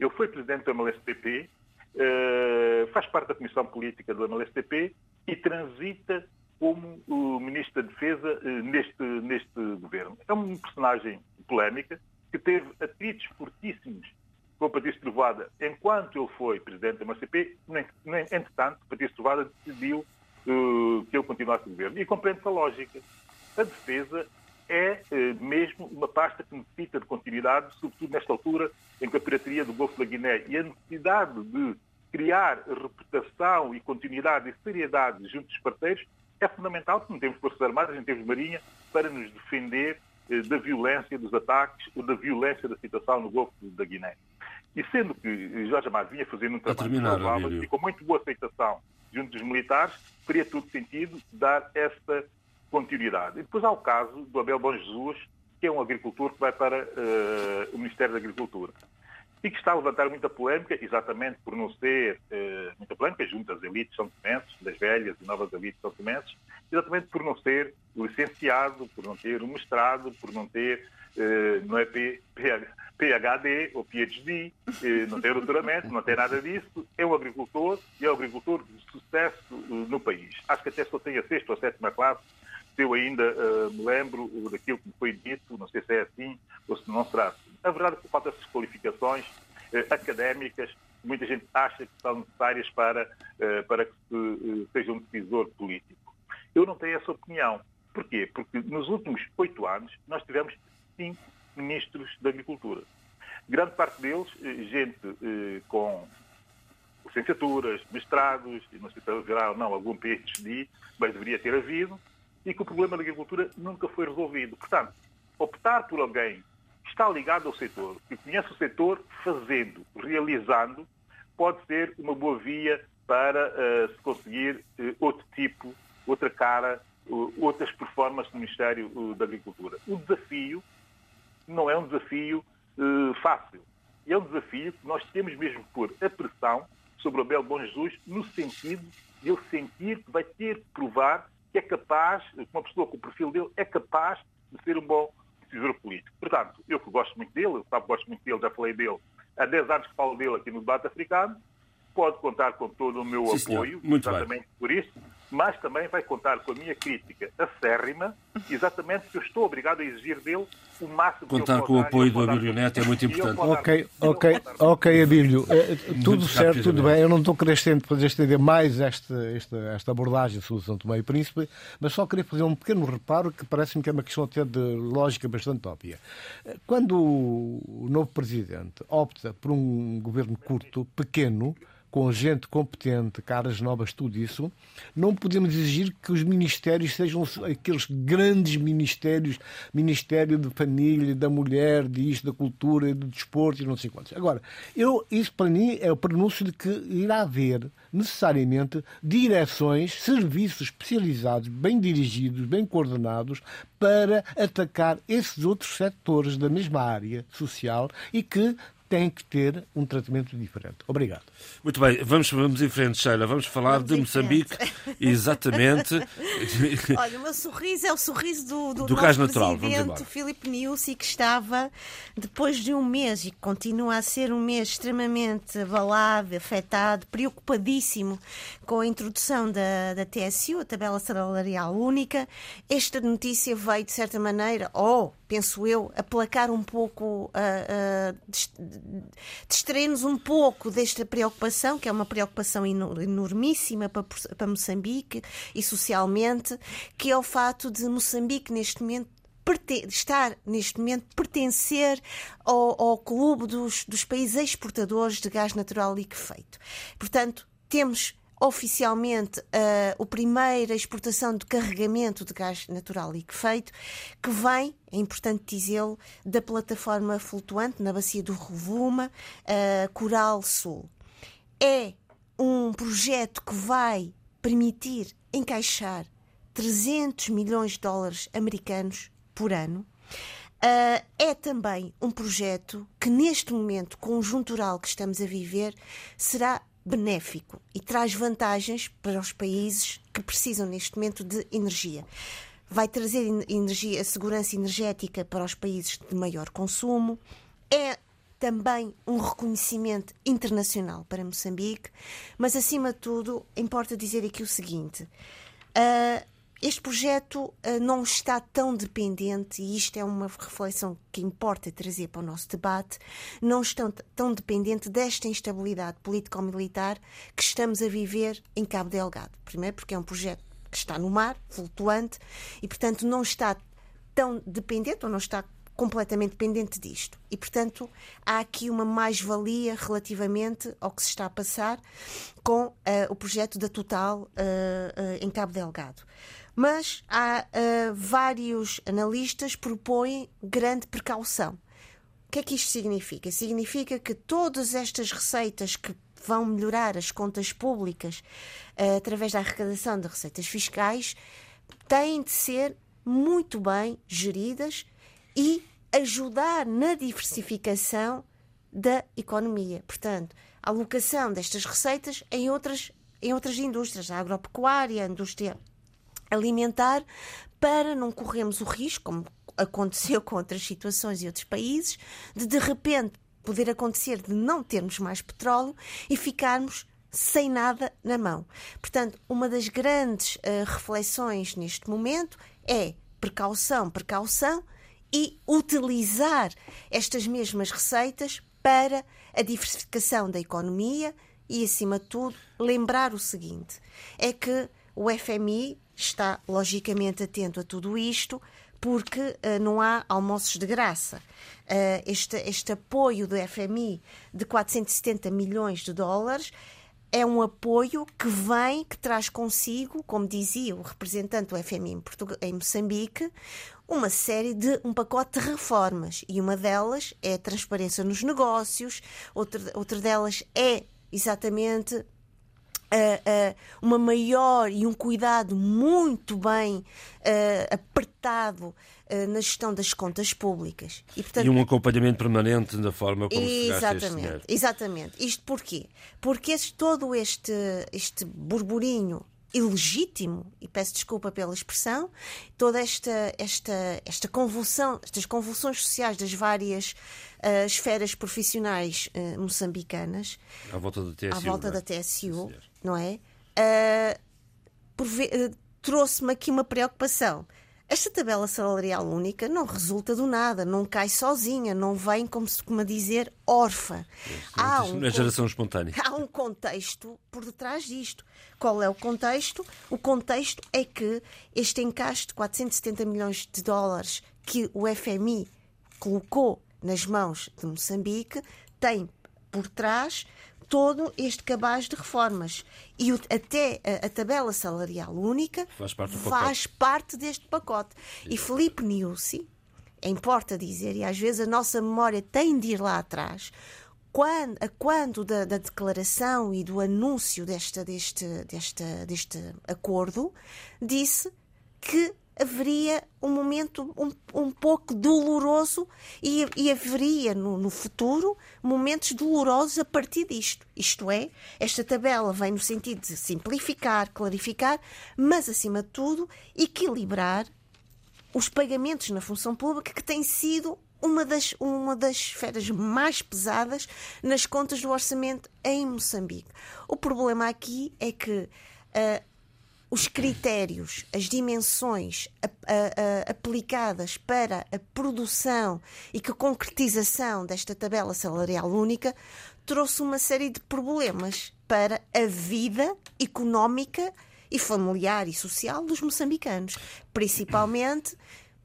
[0.00, 1.48] Ele foi presidente do MLSTP,
[1.96, 4.94] eh, faz parte da comissão política do MLSTP
[5.28, 6.26] e transita
[6.58, 10.18] como o ministro da Defesa eh, neste, neste governo.
[10.26, 12.00] É um personagem polémica
[12.34, 14.12] que teve atritos fortíssimos
[14.58, 17.56] com o Patrício Trovoada enquanto ele foi presidente do MLSTP.
[18.32, 21.96] Entretanto, Patrício Trovoada decidiu uh, que ele continuasse no governo.
[21.96, 23.00] E compreende a lógica.
[23.56, 24.26] A defesa
[24.68, 28.68] é eh, mesmo uma pasta que necessita de continuidade, sobretudo nesta altura
[29.00, 31.76] em que a pirataria do Golfo da Guiné e a necessidade de
[32.10, 36.04] criar reputação e continuidade e seriedade junto dos parceiros
[36.40, 38.60] é fundamental, porque não temos Forças Armadas, não temos Marinha,
[38.92, 40.00] para nos defender
[40.48, 44.14] da violência dos ataques ou da violência da situação no Golfo da Guiné.
[44.74, 48.80] E sendo que Jorge Amado vinha fazendo um trabalho e com muito boa aceitação
[49.12, 49.94] junto dos militares,
[50.26, 52.24] faria todo sentido dar esta
[52.70, 53.38] continuidade.
[53.38, 55.16] E depois há o caso do Abel Bom Jesus,
[55.60, 58.72] que é um agricultor que vai para uh, o Ministério da Agricultura.
[59.44, 63.52] E que está a levantar muita polémica, exatamente por não ser uh, muita polémica junto
[63.52, 66.34] às elites são temenses, das velhas e novas elites são temenses,
[66.72, 71.76] exatamente por não ser licenciado, por não ter um mestrado, por não ter, uh, não
[71.76, 72.22] é P,
[72.96, 74.50] PhD ou PhD,
[75.10, 78.80] não ter doutoramento, não ter nada disso, é um agricultor e é um agricultor de
[78.90, 80.34] sucesso no país.
[80.48, 82.22] Acho que até só tem a sexta ou a sétima classe
[82.74, 86.00] se eu ainda uh, me lembro daquilo que me foi dito, não sei se é
[86.00, 87.68] assim ou se não será assim.
[87.68, 92.68] A verdade é que falta essas qualificações uh, académicas, muita gente acha que são necessárias
[92.70, 96.14] para, uh, para que se, seja um decisor político.
[96.54, 97.60] Eu não tenho essa opinião.
[97.92, 98.30] Porquê?
[98.32, 100.54] Porque nos últimos oito anos nós tivemos
[100.96, 101.22] cinco
[101.56, 102.82] ministros da Agricultura.
[103.48, 104.26] Grande parte deles,
[104.70, 104.98] gente
[105.68, 106.08] com
[107.06, 112.00] licenciaturas, mestrados, não sei se haverá não algum PhD, mas deveria ter havido,
[112.44, 114.56] e que o problema da agricultura nunca foi resolvido.
[114.56, 114.92] Portanto,
[115.38, 116.42] optar por alguém
[116.86, 120.86] está ligado ao setor, que conhece o setor fazendo, realizando,
[121.36, 125.74] pode ser uma boa via para uh, se conseguir uh, outro tipo,
[126.06, 129.78] outra cara, uh, outras performances do Ministério da Agricultura.
[129.86, 130.62] O desafio
[131.46, 132.44] não é um desafio
[133.22, 133.60] fácil.
[134.06, 136.66] E é um desafio que nós temos mesmo que pôr a pressão
[136.98, 138.82] sobre o Abel Bom Jesus no sentido
[139.22, 142.96] de ele sentir que vai ter que provar que é capaz, que uma pessoa com
[142.96, 144.18] o perfil dele é capaz
[144.50, 145.08] de ser um bom
[145.54, 146.16] decisor político.
[146.20, 148.98] Portanto, eu que gosto muito dele, eu sabe, gosto muito dele, já falei dele,
[149.36, 151.36] há 10 anos que falo dele aqui no debate africano,
[151.94, 154.44] pode contar com todo o meu Sim, apoio, exatamente bem.
[154.58, 154.92] por isso,
[155.34, 158.16] mas também vai contar com a minha crítica acérrima,
[158.48, 160.46] exatamente porque eu estou obrigado a exigir dele
[160.80, 163.38] o máximo Contar com o apoio do Abílio Neto é muito importante.
[163.40, 165.46] Ok, ok, ok, Abílio.
[165.48, 167.00] É, tudo certo, tudo bem.
[167.00, 171.02] Eu não estou querendo fazer estender mais esta, esta, esta abordagem sobre São Tomé e
[171.02, 171.48] Príncipe,
[171.80, 174.58] mas só queria fazer um pequeno reparo que parece-me que é uma questão até de
[174.58, 175.98] lógica bastante óbvia.
[176.66, 181.54] Quando o novo presidente opta por um governo curto, pequeno,
[181.94, 184.50] com gente competente, caras novas, tudo isso,
[184.96, 189.38] não podemos exigir que os ministérios sejam aqueles grandes ministérios,
[189.72, 194.12] Ministério de Família, da Mulher, de isto, da Cultura, do Desporto e não sei quantos.
[194.12, 194.42] Agora,
[194.76, 201.46] eu, isso para mim é o pronúncio de que irá haver necessariamente direções, serviços especializados,
[201.46, 203.40] bem dirigidos, bem coordenados,
[203.78, 208.56] para atacar esses outros setores da mesma área social e que
[208.94, 210.76] têm que ter um tratamento diferente.
[210.86, 211.24] Obrigado.
[211.64, 213.26] Muito bem, vamos, vamos em frente, Sheila.
[213.26, 214.56] Vamos falar vamos de Moçambique.
[215.00, 215.94] Exatamente.
[216.96, 219.58] Olha, o meu sorriso é o sorriso do, do, do nosso natural.
[219.58, 221.72] presidente Filipe Niusi, que estava,
[222.16, 228.18] depois de um mês, e continua a ser um mês extremamente abalado, afetado, preocupadíssimo
[228.64, 232.28] com a introdução da, da TSU, a tabela salarial única.
[232.70, 238.18] Esta notícia veio, de certa maneira, ou, oh, penso eu, aplacar um pouco, uh, uh,
[239.48, 245.22] distrair-nos um pouco desta preocupação, que é uma preocupação enormíssima para, para Moçambique
[245.54, 246.58] e socialmente,
[246.96, 249.08] que é o fato de Moçambique, neste momento,
[249.88, 252.00] estar neste momento pertencer
[252.44, 256.58] ao, ao clube dos, dos países exportadores de gás natural liquefeito.
[256.98, 263.72] Portanto, temos oficialmente uh, a primeira exportação de carregamento de gás natural liquefeito,
[264.22, 269.10] que vem, é importante dizê-lo, da plataforma flutuante na bacia do Rovuma,
[269.42, 270.88] uh, Coral Sul.
[271.60, 271.94] É
[272.38, 276.04] um projeto que vai permitir encaixar
[276.52, 279.86] 300 milhões de dólares americanos por ano.
[280.64, 285.74] Uh, é também um projeto que, neste momento conjuntural que estamos a viver,
[286.16, 292.04] será benéfico e traz vantagens para os países que precisam neste momento de energia.
[292.68, 297.18] Vai trazer energia, segurança energética para os países de maior consumo.
[297.70, 297.98] É
[298.38, 301.90] também um reconhecimento internacional para Moçambique,
[302.36, 306.33] mas acima de tudo importa dizer aqui o seguinte: uh,
[306.66, 312.08] este projeto uh, não está tão dependente, e isto é uma reflexão que importa trazer
[312.08, 312.98] para o nosso debate,
[313.42, 316.98] não está tão dependente desta instabilidade político-militar
[317.36, 319.30] que estamos a viver em Cabo Delgado.
[319.44, 322.18] Primeiro, porque é um projeto que está no mar, flutuante,
[322.62, 323.58] e, portanto, não está
[324.14, 325.44] tão dependente, ou não está
[325.76, 327.18] completamente dependente disto.
[327.30, 327.90] E, portanto,
[328.24, 331.78] há aqui uma mais-valia relativamente ao que se está a passar
[332.42, 332.72] com uh,
[333.10, 334.28] o projeto da Total uh, uh,
[335.20, 336.02] em Cabo Delgado
[336.54, 341.58] mas há uh, vários analistas propõem grande precaução.
[342.28, 343.30] O que é que isto significa?
[343.30, 345.94] Significa que todas estas receitas que
[346.26, 348.22] vão melhorar as contas públicas
[348.78, 351.14] uh, através da arrecadação de receitas fiscais
[351.88, 354.86] têm de ser muito bem geridas
[355.36, 355.62] e
[355.92, 358.24] ajudar na diversificação
[358.72, 359.84] da economia.
[359.86, 362.90] Portanto, a alocação destas receitas em outras,
[363.22, 365.56] em outras indústrias, a agropecuária, a indústria
[366.30, 367.04] alimentar
[367.60, 371.98] para não corrermos o risco, como aconteceu com outras situações e outros países,
[372.34, 375.74] de de repente poder acontecer de não termos mais petróleo
[376.08, 378.44] e ficarmos sem nada na mão.
[378.80, 384.64] Portanto, uma das grandes uh, reflexões neste momento é precaução, precaução
[385.12, 386.52] e utilizar
[386.90, 391.14] estas mesmas receitas para a diversificação da economia
[391.48, 393.80] e, acima de tudo, lembrar o seguinte:
[394.18, 398.40] é que o FMI está logicamente atento a tudo isto,
[398.80, 401.16] porque uh, não há almoços de graça.
[401.16, 404.02] Uh, este, este apoio do FMI
[404.32, 406.52] de 470 milhões de dólares
[407.10, 412.00] é um apoio que vem, que traz consigo, como dizia o representante do FMI em,
[412.00, 413.30] Portugal, em Moçambique,
[413.86, 419.00] uma série de um pacote de reformas e uma delas é a transparência nos negócios,
[419.32, 422.04] outra, outra delas é exatamente
[422.94, 426.84] uh, uma maior e um cuidado muito bem
[427.70, 428.74] apertado
[429.28, 431.02] na gestão das contas públicas.
[431.16, 434.44] E, portanto, e, um acompanhamento permanente na forma como exatamente, se gasta.
[434.48, 435.26] Exatamente.
[435.26, 435.86] Isto porquê?
[436.20, 437.52] Porque esse, todo este,
[437.92, 442.10] este burburinho ilegítimo, e peço desculpa pela expressão,
[442.58, 446.96] toda esta, esta, esta convulsão, estas convulsões sociais das várias
[447.38, 450.38] uh, esferas profissionais uh, moçambicanas
[450.72, 451.70] à volta da TSU, volta é?
[451.70, 452.52] da TSU
[452.84, 453.18] não é?
[453.58, 457.46] Uh, trouxe-me aqui uma preocupação.
[457.86, 462.56] Esta tabela salarial única não resulta do nada, não cai sozinha, não vem, como se
[462.56, 464.04] costuma dizer, órfã.
[464.56, 465.94] Há um, geração espontânea.
[466.02, 468.24] Há um contexto por detrás disto.
[468.58, 469.64] Qual é o contexto?
[469.90, 471.22] O contexto é que
[471.54, 475.46] este encaixe de 470 milhões de dólares que o FMI
[475.98, 478.42] colocou nas mãos de Moçambique
[478.80, 479.08] tem
[479.50, 480.26] por trás
[480.68, 482.64] todo este cabaz de reformas.
[482.98, 487.94] E o, até a, a, tabela salarial única faz parte, faz parte deste pacote.
[488.28, 489.48] E Felipe Niusi,
[490.02, 493.52] importa dizer, e às vezes a nossa memória tem de ir lá atrás,
[494.12, 500.32] quando, a quando da, da, declaração e do anúncio desta, deste, deste, deste acordo,
[500.80, 501.32] disse
[501.80, 505.86] que haveria um momento um, um pouco doloroso
[506.22, 510.66] e, e haveria no, no, futuro momentos dolorosos a partir disto.
[510.76, 514.80] Isto é, esta tabela vem no sentido de simplificar, clarificar,
[515.16, 517.46] mas acima de tudo equilibrar
[518.32, 523.86] os pagamentos na função pública que tem sido uma das, uma das esferas mais pesadas
[524.22, 526.50] nas contas do orçamento em Moçambique.
[526.88, 529.33] O problema aqui é que uh,
[529.94, 535.80] os critérios, as dimensões a, a, a, aplicadas para a produção
[536.12, 539.14] e que a concretização desta tabela salarial única
[539.64, 544.12] trouxe uma série de problemas para a vida económica
[544.50, 546.76] e familiar e social dos moçambicanos,
[547.12, 548.16] principalmente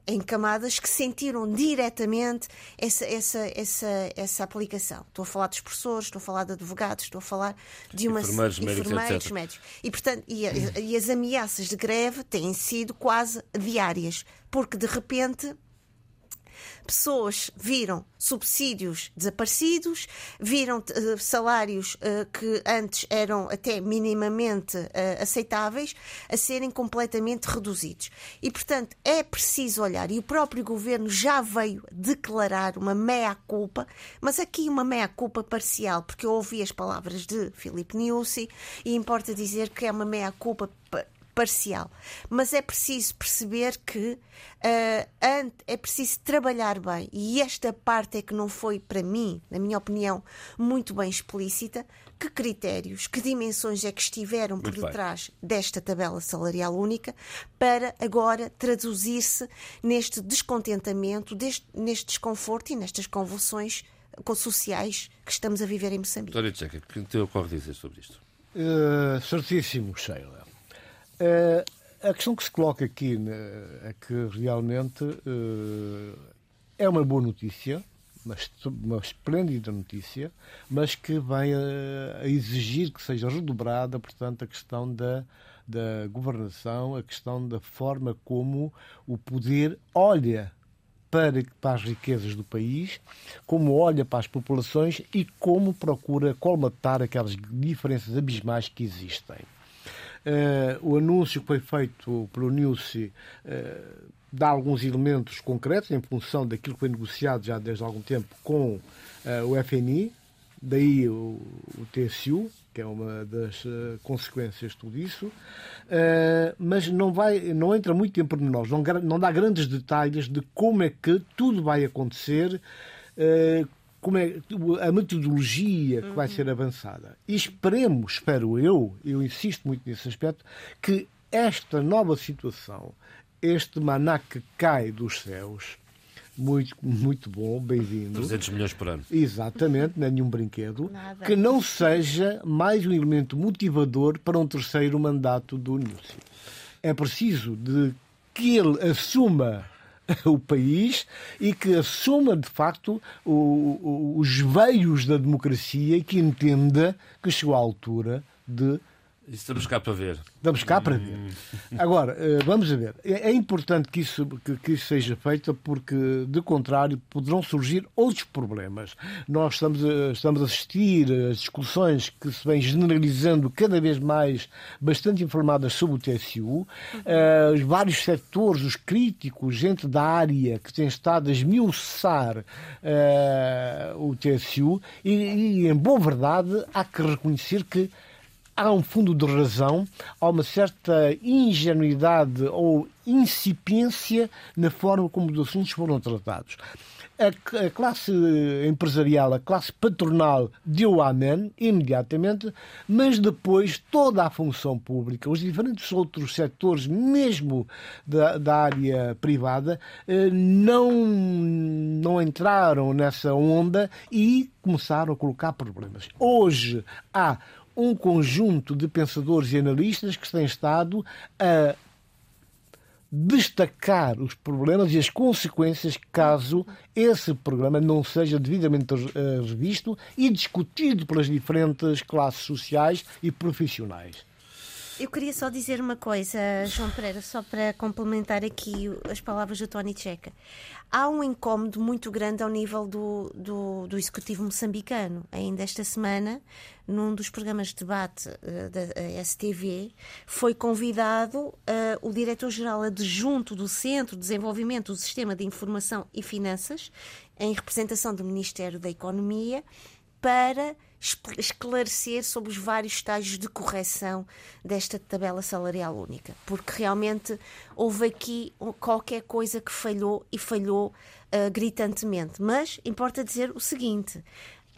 [0.06, 5.04] em camadas que sentiram diretamente essa, essa, essa, essa aplicação.
[5.08, 7.56] Estou a falar de professores, estou a falar de advogados, estou a falar
[7.92, 9.60] de uma enfermeiros, médicos, médicos.
[9.82, 10.44] E, portanto, e,
[10.80, 15.54] e as ameaças de greve têm sido quase diárias, porque de repente
[16.86, 20.06] pessoas viram subsídios desaparecidos,
[20.38, 25.94] viram uh, salários uh, que antes eram até minimamente uh, aceitáveis
[26.28, 28.10] a serem completamente reduzidos.
[28.42, 33.86] E, portanto, é preciso olhar, e o próprio governo já veio declarar uma meia-culpa,
[34.20, 38.48] mas aqui uma meia-culpa parcial, porque eu ouvi as palavras de Filipe Niusi
[38.84, 40.70] e importa dizer que é uma meia-culpa
[41.40, 41.90] parcial.
[42.28, 47.08] Mas é preciso perceber que uh, é preciso trabalhar bem.
[47.10, 50.22] E esta parte é que não foi, para mim, na minha opinião,
[50.58, 51.86] muito bem explícita.
[52.18, 57.14] Que critérios, que dimensões é que estiveram por detrás desta tabela salarial única
[57.58, 59.48] para agora traduzir-se
[59.82, 63.84] neste descontentamento, deste, neste desconforto e nestas convulsões
[64.36, 66.34] sociais que estamos a viver em Moçambique.
[66.34, 68.20] Doutora Tcheca, o que te ocorre dizer sobre isto?
[68.54, 70.39] Uh, certíssimo, Sheila.
[71.20, 71.64] Uh,
[72.02, 73.34] a questão que se coloca aqui né,
[73.84, 76.18] é que realmente uh,
[76.78, 77.84] é uma boa notícia,
[78.24, 80.32] uma, uma esplêndida notícia,
[80.70, 85.22] mas que vem a, a, exigir que seja redobrada, portanto, a questão da,
[85.68, 88.72] da governação, a questão da forma como
[89.06, 90.50] o poder olha
[91.10, 92.98] para, para as riquezas do país,
[93.46, 99.36] como olha para as populações e como procura colmatar aquelas diferenças abismais que existem.
[100.20, 103.10] Uh, o anúncio que foi feito pelo NUSI
[103.46, 108.28] uh, dá alguns elementos concretos em função daquilo que foi negociado já desde algum tempo
[108.44, 108.80] com uh,
[109.46, 110.12] o FNI,
[110.60, 111.40] daí o,
[111.78, 113.64] o, TSU, que é uma das
[114.02, 115.32] consequências de tudo isso,
[116.56, 120.84] mas não, vai, não entra muito em pormenores, não, não dá grandes detalhes de como
[120.84, 122.60] é que tudo vai acontecer,
[124.00, 124.36] como é
[124.80, 127.16] a metodologia que vai ser avançada.
[127.28, 130.44] E esperemos, espero eu, eu insisto muito nesse aspecto,
[130.80, 132.92] que esta nova situação,
[133.42, 135.78] este maná que cai dos céus,
[136.36, 138.18] muito, muito bom, bem-vindo.
[138.18, 139.04] 300 milhões por ano.
[139.10, 140.90] Exatamente, não é nenhum brinquedo.
[140.90, 141.24] Nada.
[141.24, 146.18] Que não seja mais um elemento motivador para um terceiro mandato do Núcio.
[146.82, 147.92] É preciso de
[148.32, 149.66] que ele assuma
[150.24, 151.06] o país
[151.40, 157.30] e que assuma, de facto, o, o, os veios da democracia e que entenda que
[157.30, 158.80] chegou à altura de
[159.32, 160.18] Estamos cá para ver.
[160.36, 161.16] Estamos cá para ver.
[161.78, 162.96] Agora, eh, vamos ver.
[163.04, 167.86] É, é importante que isso, que, que isso seja feito porque, de contrário, poderão surgir
[167.94, 168.96] outros problemas.
[169.28, 174.48] Nós estamos a, estamos a assistir a discussões que se vêm generalizando cada vez mais,
[174.80, 176.42] bastante informadas sobre o TSU.
[176.42, 176.66] Uh,
[177.54, 182.44] os vários setores, os críticos, gente da área que tem estado a esmiuçar uh,
[183.96, 187.88] o TSU e, e, em boa verdade, há que reconhecer que
[188.60, 189.86] há um fundo de razão,
[190.20, 196.58] há uma certa ingenuidade ou incipiência na forma como os assuntos foram tratados.
[197.18, 198.12] A, a, classe
[198.66, 202.52] empresarial, a classe patronal deu amém imediatamente,
[202.88, 207.66] mas depois toda a função pública, os diferentes outros setores, mesmo
[208.06, 216.08] da, da área privada, eh, não, não entraram nessa onda e começaram a colocar problemas.
[216.18, 216.82] Hoje
[217.12, 217.38] há
[217.76, 221.04] um conjunto de pensadores e analistas que têm estado
[221.38, 221.74] a
[223.12, 226.64] destacar os problemas e as consequências caso
[226.94, 234.29] esse programa não seja devidamente eh, revisto e discutido pelas diferentes classes sociais e profissionais.
[235.00, 239.66] Eu queria só dizer uma coisa, João Pereira, só para complementar aqui as palavras do
[239.66, 240.30] Tony Checa.
[240.92, 245.24] Há um incómodo muito grande ao nível do, do, do Executivo moçambicano.
[245.32, 246.42] Ainda esta semana,
[246.86, 249.90] num dos programas de debate uh, da STV,
[250.26, 251.54] foi convidado uh,
[252.02, 256.92] o Diretor-Geral Adjunto do Centro de Desenvolvimento do Sistema de Informação e Finanças,
[257.38, 259.64] em representação do Ministério da Economia,
[260.20, 264.26] para esclarecer sobre os vários estágios de correção
[264.62, 267.38] desta tabela salarial única, porque realmente
[267.74, 272.42] houve aqui qualquer coisa que falhou e falhou uh, gritantemente.
[272.42, 274.22] Mas importa dizer o seguinte: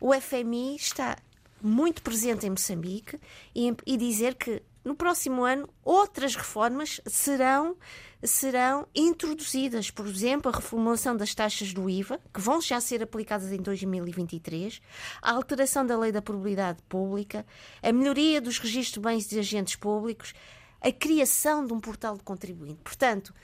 [0.00, 1.18] o FMI está
[1.60, 3.18] muito presente em Moçambique
[3.54, 7.76] e, e dizer que no próximo ano outras reformas serão
[8.22, 13.52] serão introduzidas, por exemplo, a reformulação das taxas do IVA, que vão já ser aplicadas
[13.52, 14.80] em 2023,
[15.20, 17.44] a alteração da lei da probabilidade pública,
[17.82, 20.34] a melhoria dos registros de bens de agentes públicos,
[20.80, 22.80] a criação de um portal de contribuinte.
[22.82, 23.34] Portanto,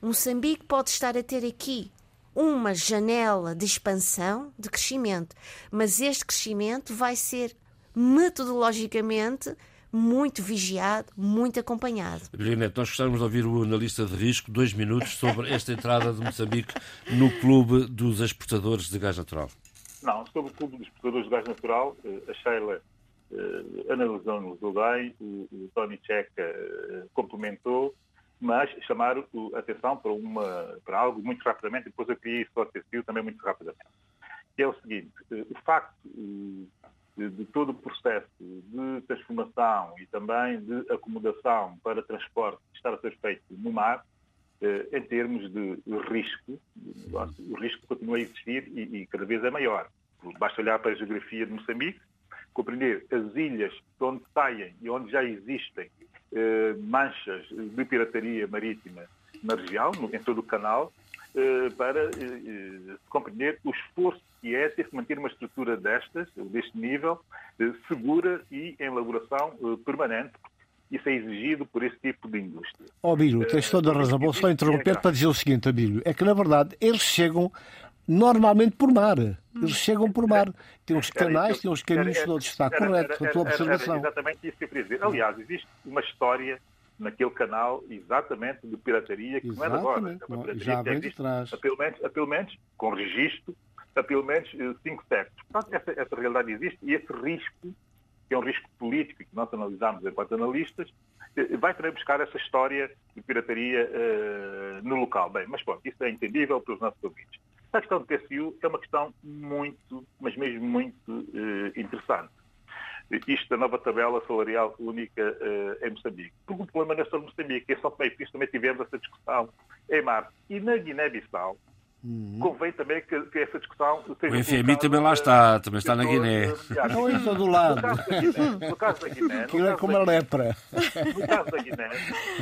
[0.00, 1.90] Moçambique pode estar a ter aqui
[2.34, 5.34] uma janela de expansão, de crescimento,
[5.70, 7.56] mas este crescimento vai ser
[7.94, 9.56] metodologicamente
[9.96, 12.22] muito vigiado, muito acompanhado.
[12.36, 16.20] Neto, nós gostávamos de ouvir o analista de risco, dois minutos, sobre esta entrada de
[16.20, 16.74] Moçambique
[17.12, 19.48] no clube dos exportadores de gás natural.
[20.02, 22.82] Não, sobre o clube dos exportadores de gás natural, eh, a Sheila
[23.30, 27.94] uh, analisou-nos bem, o, o Tony Checa uh, complementou,
[28.38, 33.22] mas chamar a atenção para, uma, para algo muito rapidamente, depois eu queria isso também
[33.22, 33.80] muito rapidamente.
[34.54, 35.94] Que é o seguinte, o facto
[37.16, 43.16] de, todo o processo de transformação e também de acomodação para transporte estar a ser
[43.18, 44.04] feito no mar,
[44.60, 45.78] eh, em termos de
[46.10, 46.60] risco,
[47.50, 49.88] o risco continua a existir e, e, cada vez é maior.
[50.38, 52.00] Basta olhar para a geografia de Moçambique,
[52.52, 55.90] compreender as ilhas de onde saem e onde já existem
[56.34, 59.04] eh, manchas de pirataria marítima
[59.42, 60.92] na região, em todo o canal,
[61.76, 62.10] para eh,
[62.46, 67.20] eh, compreender o esforço que é ter que manter uma estrutura destas, deste nível,
[67.88, 69.52] segura e em elaboração
[69.84, 70.32] permanente.
[70.90, 72.86] Isso é exigido por esse tipo de indústria.
[73.02, 74.18] Ó oh, Bílio, tens toda a razão.
[74.18, 76.00] Vou só interromper para dizer o seguinte, Abílio.
[76.04, 77.50] É que, na verdade, eles chegam
[78.06, 79.18] normalmente por mar.
[79.18, 80.52] Eles chegam por mar.
[80.84, 82.46] Tem os canais, tem os caminhos todos.
[82.46, 83.96] Está correto a tua observação.
[83.96, 85.02] exatamente isso que eu queria dizer.
[85.02, 86.60] Aliás, existe uma história
[86.98, 89.82] naquele canal exatamente de pirataria que exatamente.
[89.82, 90.18] não é de agora.
[90.20, 91.52] É uma pirataria Já vem de trás.
[91.52, 93.56] Há pelo, menos, há pelo menos, com registro,
[93.94, 95.42] há pelo menos eh, cinco séculos.
[95.50, 97.74] Portanto, essa, essa realidade existe e esse risco,
[98.28, 100.92] que é um risco político que nós analisamos enquanto analistas,
[101.36, 105.30] eh, vai também buscar essa história de pirataria uh, no local.
[105.30, 107.40] Bem, mas pronto, isso é entendível pelos nossos ouvintes.
[107.72, 112.32] A questão do TSU é uma questão muito, mas mesmo muito uh, interessante
[113.10, 116.32] isto da nova tabela salarial única uh, em Moçambique.
[116.46, 119.48] Porque o problema não é só Moçambique, é só que Príncipe também tivemos essa discussão
[119.90, 120.32] em março.
[120.50, 121.56] E na Guiné-Bissau,
[122.06, 122.38] Uhum.
[122.40, 124.36] Convém também que, que, essa discussão seja.
[124.36, 126.46] O FMI também lá está, também está na Guiné.
[126.88, 127.82] Não, isso do lado.
[128.60, 129.42] No caso da Guiné.
[129.42, 130.56] Aquilo é como a lepra.
[130.72, 131.90] No caso da Guiné,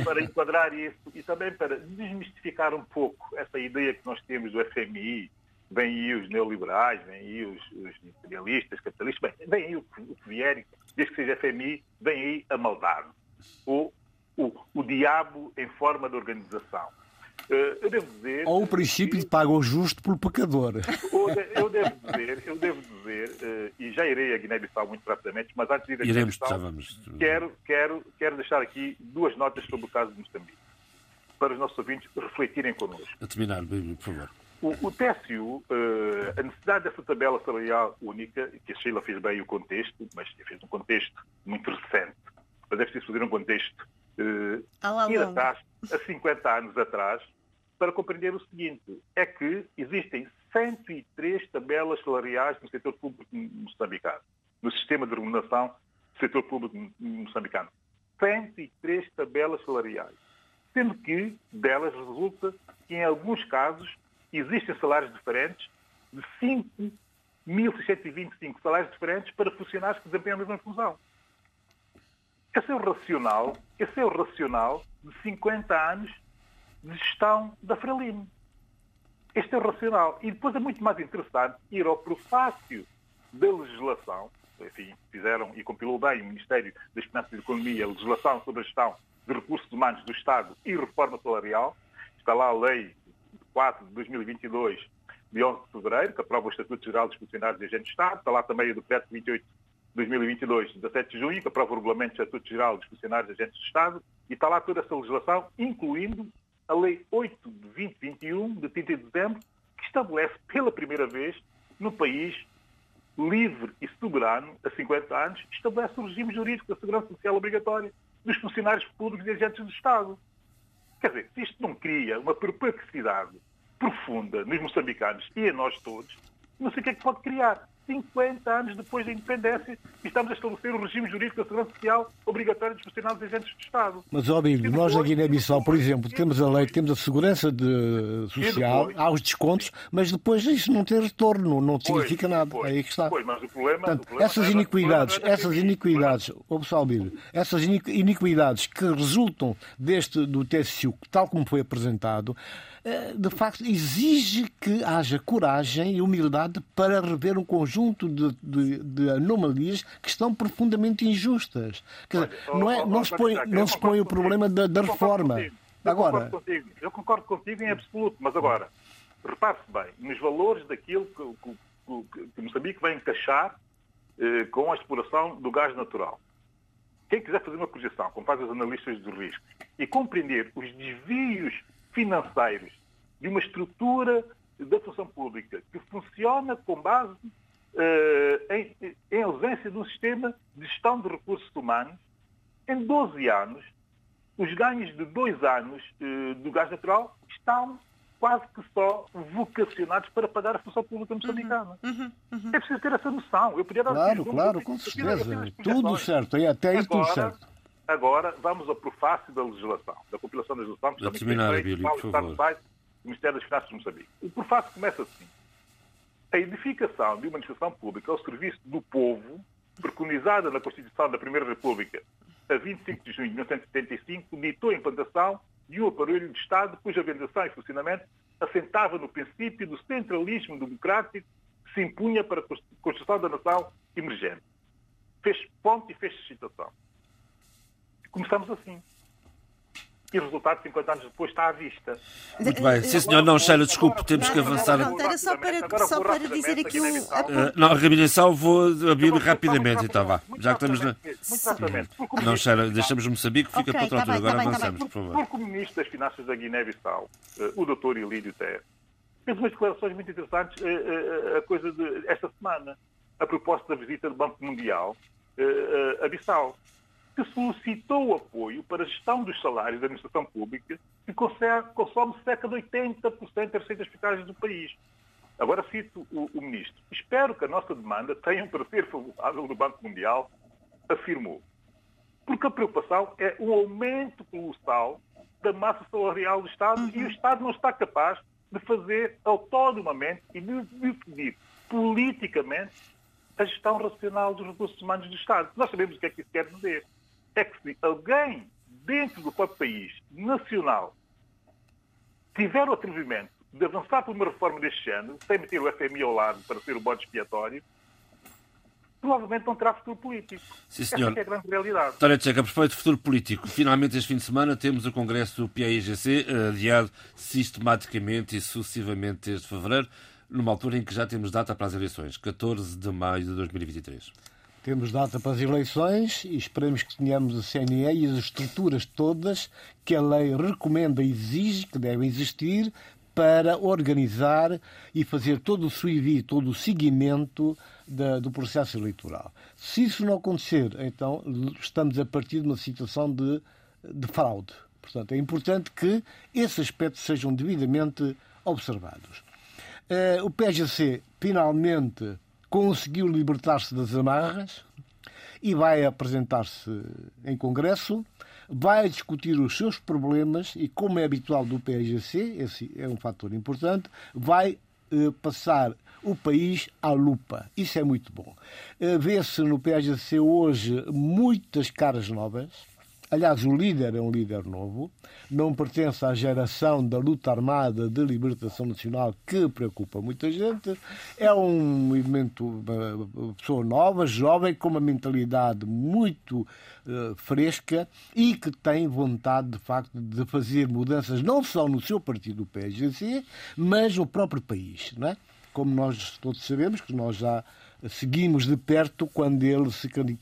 [0.03, 4.63] para enquadrar isso e também para desmistificar um pouco essa ideia que nós temos do
[4.65, 5.31] FMI
[5.69, 10.15] vêm aí os neoliberais, vêm aí os, os imperialistas, capitalistas, bem, vem aí o, o
[10.15, 13.07] que vier, desde que seja FMI, vem aí a maldade.
[13.65, 13.93] Ou
[14.37, 16.87] o, o diabo em forma de organização.
[17.49, 18.43] Eh, eu devo dizer.
[18.47, 20.75] Ou o princípio de paga o justo pelo pecador.
[21.53, 25.69] Eu devo dizer, eu devo dizer, eh, e já irei a Guiné-Bissau muito rapidamente, mas
[25.69, 26.73] antes de ir a Guiné-Bissau,
[27.19, 30.57] quero, quero, quero deixar aqui duas notas sobre o caso de Moçambique,
[31.37, 33.07] para os nossos ouvintes refletirem connosco.
[33.21, 34.29] A terminar, por favor.
[34.61, 39.41] O, o TSU, uh, a necessidade dessa tabela salarial única, que a Sheila fez bem
[39.41, 42.15] o contexto, mas fez um contexto muito recente,
[42.69, 43.87] mas é preciso fazer um contexto
[44.17, 45.59] uh, ir atrás,
[45.91, 47.21] a 50 anos atrás,
[47.77, 54.21] para compreender o seguinte, é que existem 103 tabelas salariais no setor público moçambicano,
[54.61, 55.67] no sistema de remuneração
[56.13, 57.69] do setor público moçambicano.
[58.19, 60.15] 103 tabelas salariais.
[60.73, 62.53] Sendo que delas resulta
[62.87, 63.93] que, em alguns casos,
[64.39, 65.69] existem salários diferentes
[66.11, 66.21] de
[67.47, 70.97] 5.625 salários diferentes para funcionários que desempenham a mesma função.
[72.55, 76.11] Esse é o racional, esse é o racional de 50 anos
[76.83, 78.27] de gestão da Frelimo.
[79.33, 80.17] Este é o racional.
[80.21, 82.87] E depois é muito mais interessante ir ao prefácio
[83.33, 84.31] da legislação,
[84.61, 88.63] enfim, fizeram e compilou bem o Ministério das Finanças e Economia a legislação sobre a
[88.63, 88.95] gestão
[89.27, 91.75] de recursos humanos do Estado e reforma salarial.
[92.17, 92.95] Está lá a lei
[93.55, 94.77] 4 de 2022,
[95.31, 98.19] de 11 de fevereiro, que aprova o Estatuto Geral dos Funcionários e Agentes de Estado.
[98.19, 99.49] Está lá também o decreto 28 de
[99.95, 103.41] 2022, de 17 de junho, que aprova o Regulamento do Estatuto Geral dos Funcionários e
[103.41, 104.03] Agentes de Estado.
[104.29, 106.27] E está lá toda essa legislação, incluindo
[106.67, 109.39] a Lei 8 de 2021, de 30 de dezembro,
[109.77, 111.41] que estabelece pela primeira vez
[111.79, 112.35] no país
[113.17, 117.93] livre e soberano, a 50 anos, estabelece o regime jurídico da segurança social obrigatória
[118.25, 120.19] dos funcionários públicos e agentes do Estado.
[121.01, 123.37] Quer dizer, se isto não cria uma perplexidade
[123.77, 126.13] profunda nos moçambicanos e a nós todos,
[126.59, 127.67] não sei o que é que pode criar.
[127.85, 132.11] 50 anos depois da independência e estamos a estabelecer o regime jurídico da segurança social
[132.25, 134.03] obrigatório dos funcionários e agentes do Estado.
[134.11, 138.27] Mas, ó, Bíblia, nós na Guiné-Bissau, por exemplo, temos a lei, temos a segurança de,
[138.29, 142.49] social, há os descontos, mas depois isso não tem retorno, não significa nada.
[142.49, 143.09] Pois, é aí que está.
[143.09, 147.11] Pois, mas o problema, Portanto, o problema essas iniquidades, é essas iniquidades, ó, pessoal, Bíblia,
[147.33, 152.35] essas iniquidades que resultam deste, do TSU, tal como foi apresentado,
[153.15, 159.09] de facto, exige que haja coragem e humildade para rever um conjunto de, de, de
[159.09, 161.83] anomalias que estão profundamente injustas.
[162.07, 165.37] Dizer, não, é, não, se põe, não se põe o problema da, da reforma.
[165.83, 166.31] Agora,
[166.79, 168.69] eu concordo contigo em absoluto, mas agora,
[169.27, 171.53] repare-se bem, nos valores daquilo que,
[172.13, 173.59] que, que Moçambique vai encaixar
[174.19, 176.19] eh, com a exploração do gás natural.
[177.09, 179.43] Quem quiser fazer uma projeção, como fazem os analistas do risco,
[179.77, 181.53] e compreender os desvios
[181.95, 182.71] financeiros
[183.19, 184.23] de uma estrutura
[184.59, 187.15] da função pública que funciona com base
[187.73, 191.95] uh, em, em, ausência de um sistema de gestão de recursos humanos,
[192.67, 193.63] em 12 anos,
[194.37, 197.79] os ganhos de dois anos uh, do gás natural estão
[198.19, 201.77] quase que só vocacionados para pagar a função pública moçambicana.
[201.83, 202.49] Uhum, uhum, uhum.
[202.53, 203.57] É preciso ter essa noção.
[203.57, 205.51] Eu podia dar claro, claro, com certeza.
[205.63, 207.54] Tudo certo, e até aí tudo certo.
[207.87, 210.95] Agora, vamos ao prefácio da legislação, da compilação da legislação.
[210.95, 212.35] Para terminar, Abílio, por favor.
[212.35, 214.09] Site, do Ministério das Finanças de Moçambique.
[214.21, 215.27] O prefácio começa assim.
[216.31, 219.39] A edificação de uma administração pública ao serviço do povo,
[219.79, 222.01] preconizada na Constituição da Primeira República
[222.49, 226.99] a 25 de junho de 1975, ditou a implantação de um aparelho de Estado cuja
[226.99, 228.05] organização e funcionamento
[228.39, 231.27] assentava no princípio do centralismo democrático
[231.65, 232.43] que se impunha para a
[232.81, 234.41] construção da nação emergente.
[235.23, 236.69] Fez ponto e fez citação.
[238.15, 238.81] Começamos assim.
[240.13, 241.99] E o resultado, 50 anos depois, está à vista.
[242.39, 242.81] Muito bem.
[242.83, 244.77] Sim, senhor, não, Sheila, desculpe, temos que avançar.
[244.77, 246.85] Não, era só para, só para dizer aqui o.
[246.85, 250.21] Uh, não, a Rabinação vou abrir rapidamente, então vá.
[250.39, 250.95] Já que estamos na.
[251.03, 251.89] Muito rapidamente.
[252.23, 254.29] Não, Sheila, deixamos Moçambique, fica para outra tá altura.
[254.29, 255.13] Agora tá avançamos, por favor.
[255.15, 257.09] Porque o Ministro das Finanças da Guiné-Bissau,
[257.39, 258.61] uh, o doutor Ilídio Terre,
[259.25, 262.77] fez umas declarações muito interessantes uh, a coisa de esta semana,
[263.19, 264.95] a propósito da visita do Banco Mundial
[266.01, 266.55] a Bissau
[267.15, 272.55] que solicitou apoio para a gestão dos salários da administração pública, que consome cerca de
[272.55, 274.75] 80% das receitas fiscais do país.
[275.39, 276.75] Agora cito o, o, ministro.
[276.91, 280.29] Espero que a nossa demanda tenha um parecer favorável do Banco Mundial,
[280.89, 281.41] afirmou.
[282.25, 284.99] Porque a preocupação é o aumento colossal
[285.41, 286.91] da massa salarial do Estado uhum.
[286.93, 288.19] e o Estado não está capaz
[288.51, 291.37] de fazer autonomamente e de definir
[291.69, 292.95] politicamente
[293.37, 295.51] a gestão racional dos recursos humanos do Estado.
[295.55, 296.85] Nós sabemos o que é que isso quer dizer
[297.35, 298.49] é que se alguém
[298.85, 300.95] dentro do próprio país, nacional,
[302.35, 306.13] tiver o atrevimento de avançar por uma reforma deste ano, sem meter o FMI ao
[306.13, 307.63] lado para ser o bode expiatório,
[308.99, 310.43] provavelmente não terá futuro político.
[310.67, 311.11] Sim, senhor.
[311.11, 311.97] Essa é a grande realidade.
[311.97, 315.41] Tarek Checa, a propósito de futuro político, finalmente este fim de semana temos o Congresso
[315.41, 319.87] do PAIGC adiado sistematicamente e sucessivamente desde fevereiro,
[320.29, 324.11] numa altura em que já temos data para as eleições, 14 de maio de 2023.
[324.65, 329.47] Temos data para as eleições e esperemos que tenhamos o CNE e as estruturas todas
[329.85, 332.73] que a lei recomenda e exige que devem existir
[333.13, 334.59] para organizar
[334.91, 337.55] e fazer todo o suivi, todo o seguimento
[337.87, 339.31] da, do processo eleitoral.
[339.55, 341.21] Se isso não acontecer, então
[341.61, 343.39] estamos a partir de uma situação de,
[343.83, 344.51] de fraude.
[344.81, 346.03] Portanto, é importante que
[346.33, 349.23] esses aspectos sejam devidamente observados.
[349.87, 352.17] Uh, o PGC finalmente
[352.55, 354.63] conseguiu libertar-se das amarras
[355.43, 356.71] e vai apresentar-se
[357.25, 358.05] em Congresso,
[358.47, 363.33] vai discutir os seus problemas e, como é habitual do PSGC, esse é um fator
[363.33, 364.57] importante, vai
[364.89, 367.51] eh, passar o país à lupa.
[367.57, 368.33] Isso é muito bom.
[368.79, 372.47] Eh, Vê-se no PSGC hoje muitas caras novas
[373.11, 374.91] Aliás, o líder é um líder novo,
[375.29, 380.75] não pertence à geração da luta armada de libertação nacional que preocupa muita gente.
[381.15, 388.49] É um elemento, uma pessoa nova, jovem, com uma mentalidade muito uh, fresca e que
[388.49, 393.23] tem vontade, de facto, de fazer mudanças não só no seu partido, o PSGC,
[393.55, 394.93] mas no próprio país.
[394.97, 395.17] Não é?
[395.53, 397.43] Como nós todos sabemos, que nós já
[397.89, 399.69] seguimos de perto quando ele,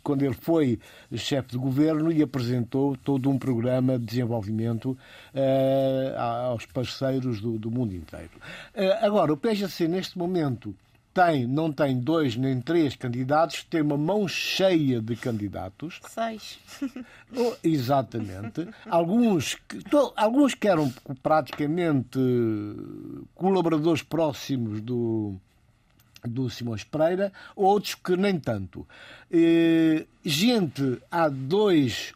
[0.01, 0.79] quando ele foi
[1.15, 4.97] chefe de governo e apresentou todo um programa de desenvolvimento
[5.33, 8.31] uh, aos parceiros do, do mundo inteiro.
[8.75, 10.75] Uh, agora, o PGC, neste momento,
[11.13, 15.99] tem, não tem dois nem três candidatos, tem uma mão cheia de candidatos.
[16.09, 16.59] Seis.
[17.35, 18.67] Oh, exatamente.
[18.87, 19.57] Alguns,
[19.89, 20.93] to, alguns que eram
[21.23, 22.19] praticamente
[23.33, 25.35] colaboradores próximos do,
[26.25, 28.87] do Simões Pereira, outros que nem tanto.
[30.23, 32.13] Gente, há dois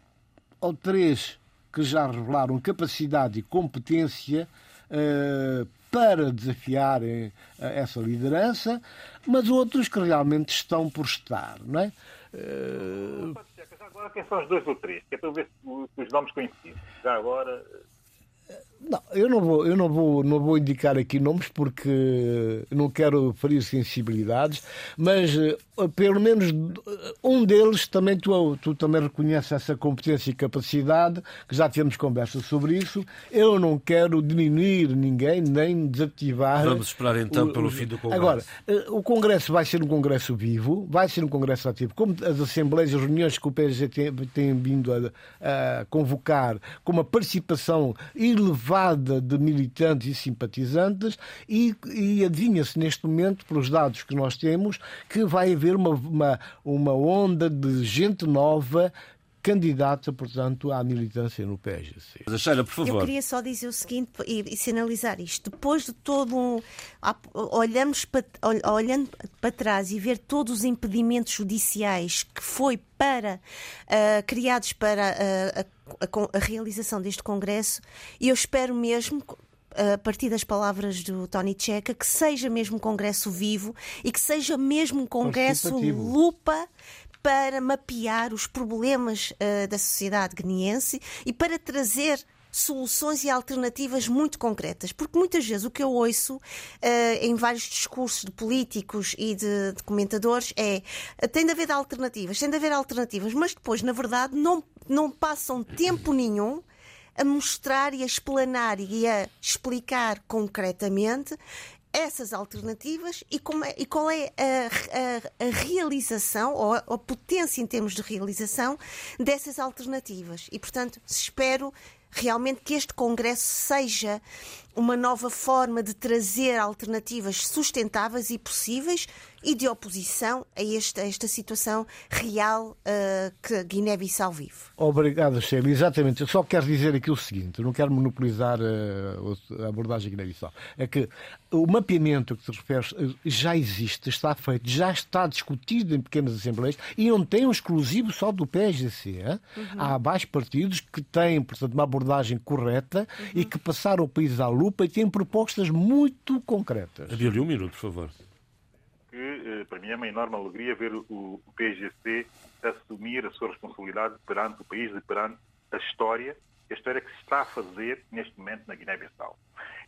[0.59, 1.37] ou três
[1.73, 4.47] que já revelaram capacidade e competência
[4.89, 8.81] uh, para desafiarem essa liderança,
[9.25, 11.91] mas outros que realmente estão por estar, não é?
[12.33, 13.33] Uh...
[13.79, 15.03] Agora quem são os dois ou três?
[15.09, 16.79] Que é para ver os nomes conhecidos.
[17.03, 17.63] Já agora
[18.89, 23.33] não, eu não vou, eu não vou, não vou indicar aqui nomes porque não quero
[23.33, 24.63] ferir sensibilidades,
[24.97, 25.57] mas eh,
[25.95, 31.55] pelo menos eh, um deles também tu, tu também reconheces essa competência e capacidade, que
[31.55, 33.03] já tivemos conversa sobre isso.
[33.31, 36.63] Eu não quero diminuir ninguém nem desativar.
[36.63, 38.21] Vamos esperar então o, pelo fim do congresso.
[38.21, 42.15] Agora, eh, o congresso vai ser um congresso vivo, vai ser um congresso ativo, como
[42.23, 47.03] as assembleias, as reuniões que o PSG tem, tem vindo a, a convocar, com uma
[47.03, 51.17] participação elevada elevada de militantes e simpatizantes
[51.49, 56.39] e, e adivinha-se neste momento, pelos dados que nós temos, que vai haver uma, uma,
[56.63, 58.93] uma onda de gente nova
[59.41, 62.37] candidata, portanto, à militância no PSGC.
[62.37, 62.95] Sheila, por favor.
[62.95, 65.49] Eu queria só dizer o seguinte e, e sinalizar isto.
[65.49, 66.59] Depois de todo um.
[67.33, 68.25] Olhamos para,
[68.69, 69.09] olhando
[69.39, 73.39] para trás e ver todos os impedimentos judiciais que foi para
[73.85, 77.81] uh, criados para uh, a, a, realização deste Congresso,
[78.19, 79.23] eu espero mesmo
[79.93, 84.19] a partir das palavras do Tony Checa, que seja mesmo um congresso vivo e que
[84.19, 86.67] seja mesmo um congresso lupa
[87.21, 94.39] para mapear os problemas uh, da sociedade guineense e para trazer soluções e alternativas muito
[94.39, 94.91] concretas.
[94.91, 96.39] Porque muitas vezes o que eu ouço uh,
[97.21, 100.81] em vários discursos de políticos e de, de comentadores é
[101.31, 105.63] tem de haver alternativas, tem de haver alternativas, mas depois, na verdade, não, não passam
[105.63, 106.61] tempo nenhum
[107.15, 111.35] a mostrar e a explanar e a explicar concretamente
[111.91, 117.59] essas alternativas e, é, e qual é a, a, a, realização ou a, a potência
[117.59, 118.77] em termos de realização
[119.19, 120.47] dessas alternativas.
[120.51, 121.73] E, portanto, espero
[122.11, 124.21] realmente que este Congresso seja
[124.77, 129.07] uma nova forma de trazer alternativas sustentáveis e possíveis
[129.43, 134.53] e de oposição a esta, a esta situação real uh, que Guiné-Bissau vive.
[134.75, 135.69] Obrigado, Sheila.
[135.69, 136.21] Exatamente.
[136.21, 140.51] Eu só quero dizer aqui o seguinte, não quero monopolizar uh, a abordagem Guiné-Bissau.
[140.77, 141.07] É que
[141.51, 146.35] o mapeamento que te referes eh, já existe, está feito, já está discutido em pequenas
[146.35, 149.39] assembleias e não tem um exclusivo só do PSGC.
[149.55, 149.65] Uhum.
[149.77, 153.27] Há mais partidos que têm, portanto, uma abordagem correta uhum.
[153.33, 157.11] e que passaram o país à lupa e têm propostas muito concretas.
[157.11, 158.09] Havia-lhe um minuto, por favor
[159.17, 162.27] que, eh, para mim, é uma enorme alegria ver o PGC
[162.61, 165.39] assumir a sua responsabilidade perante o país e perante
[165.71, 166.37] a história,
[166.69, 169.37] a história que se está a fazer neste momento na Guiné-Bissau.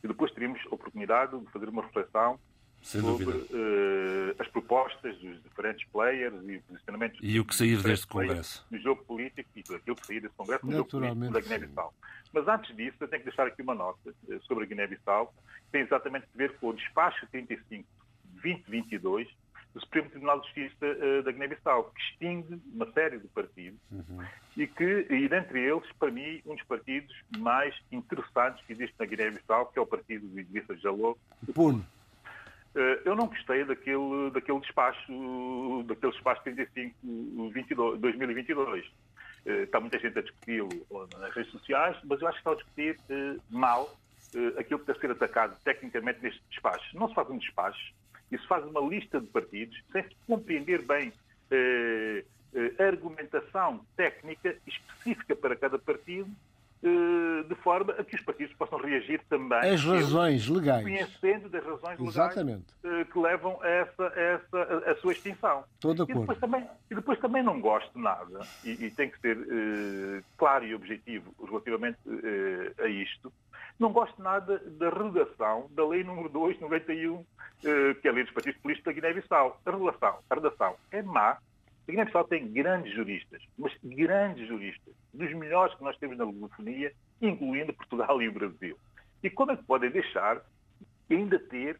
[0.03, 2.39] E depois teríamos a oportunidade de fazer uma reflexão
[2.81, 8.07] sobre uh, as propostas dos diferentes players e o posicionamento e o que sair deste
[8.07, 11.93] Congresso no jogo político e aquilo que sair deste Congresso no jogo político da Guiné-Bissau.
[12.31, 15.71] Mas antes disso, eu tenho que deixar aqui uma nota uh, sobre a Guiné-Bissau, que
[15.71, 17.85] tem exatamente a ver com o despacho 35
[18.41, 19.27] 2022
[19.73, 24.25] do Supremo Tribunal de Justiça uh, da Guiné-Bissau, que extingue uma série de partidos uhum.
[24.57, 29.05] e que, e dentre eles, para mim, um dos partidos mais interessantes que existe na
[29.05, 31.17] Guiné-Bissau, que é o partido de Idrissa Jalou.
[31.53, 31.85] Puno.
[32.75, 36.95] Uh, eu não gostei daquele, daquele despacho, daquele despacho 35
[37.51, 38.85] 22, 2022.
[38.85, 40.69] Uh, está muita gente a discuti-lo
[41.17, 43.97] nas redes sociais, mas eu acho que está a discutir uh, mal
[44.59, 46.95] aquilo que deve ser atacado tecnicamente neste despacho.
[46.95, 47.93] Não se faz um despacho,
[48.31, 51.11] isso faz uma lista de partidos sem compreender bem
[51.51, 56.33] eh, eh, a argumentação técnica específica para cada partido, eh,
[56.81, 59.59] de forma a que os partidos possam reagir também.
[59.59, 60.83] As razões legais.
[60.83, 62.65] Conhecendo das razões Exatamente.
[62.83, 65.63] legais que levam a, essa, a, essa, a sua extinção.
[65.79, 66.03] Acordo.
[66.09, 69.37] E depois também, e depois também não gosto nada, e, e tem que ser
[70.37, 71.97] claro e objetivo relativamente
[72.81, 73.31] a isto,
[73.79, 77.25] não gosto nada da redação da Lei número 2 de 91,
[77.63, 79.57] eh, que é a Lei dos Partidos Políticos da Guiné-Bissau.
[79.65, 81.37] A redação, a redação é má.
[81.89, 86.93] A Guiné-Bissau tem grandes juristas, mas grandes juristas, dos melhores que nós temos na lusofonia,
[87.19, 88.77] incluindo Portugal e o Brasil.
[89.23, 90.39] E como é que podem deixar
[91.09, 91.79] ainda ter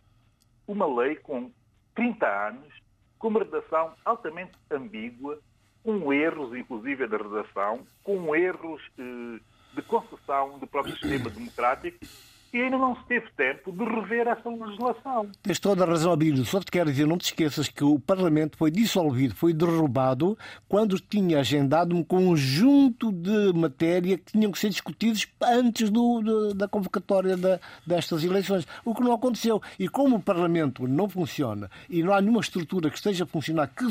[0.68, 1.51] uma lei com
[1.93, 2.74] 30 anos,
[3.20, 5.39] com uma redação altamente ambígua,
[5.84, 9.39] com erros, inclusive, da redação, com erros eh,
[9.76, 11.99] de concessão do próprio sistema democrático
[12.52, 15.30] e ainda não se teve tempo de rever essa legislação.
[15.41, 16.43] Tens toda a razão, Abílio.
[16.45, 20.38] Só te quero dizer, não te esqueças que o Parlamento foi dissolvido, foi derrubado,
[20.68, 26.56] quando tinha agendado um conjunto de matéria que tinham que ser discutidos antes do, de,
[26.56, 28.66] da convocatória da, destas eleições.
[28.84, 29.62] O que não aconteceu.
[29.78, 33.68] E como o Parlamento não funciona e não há nenhuma estrutura que esteja a funcionar
[33.68, 33.86] que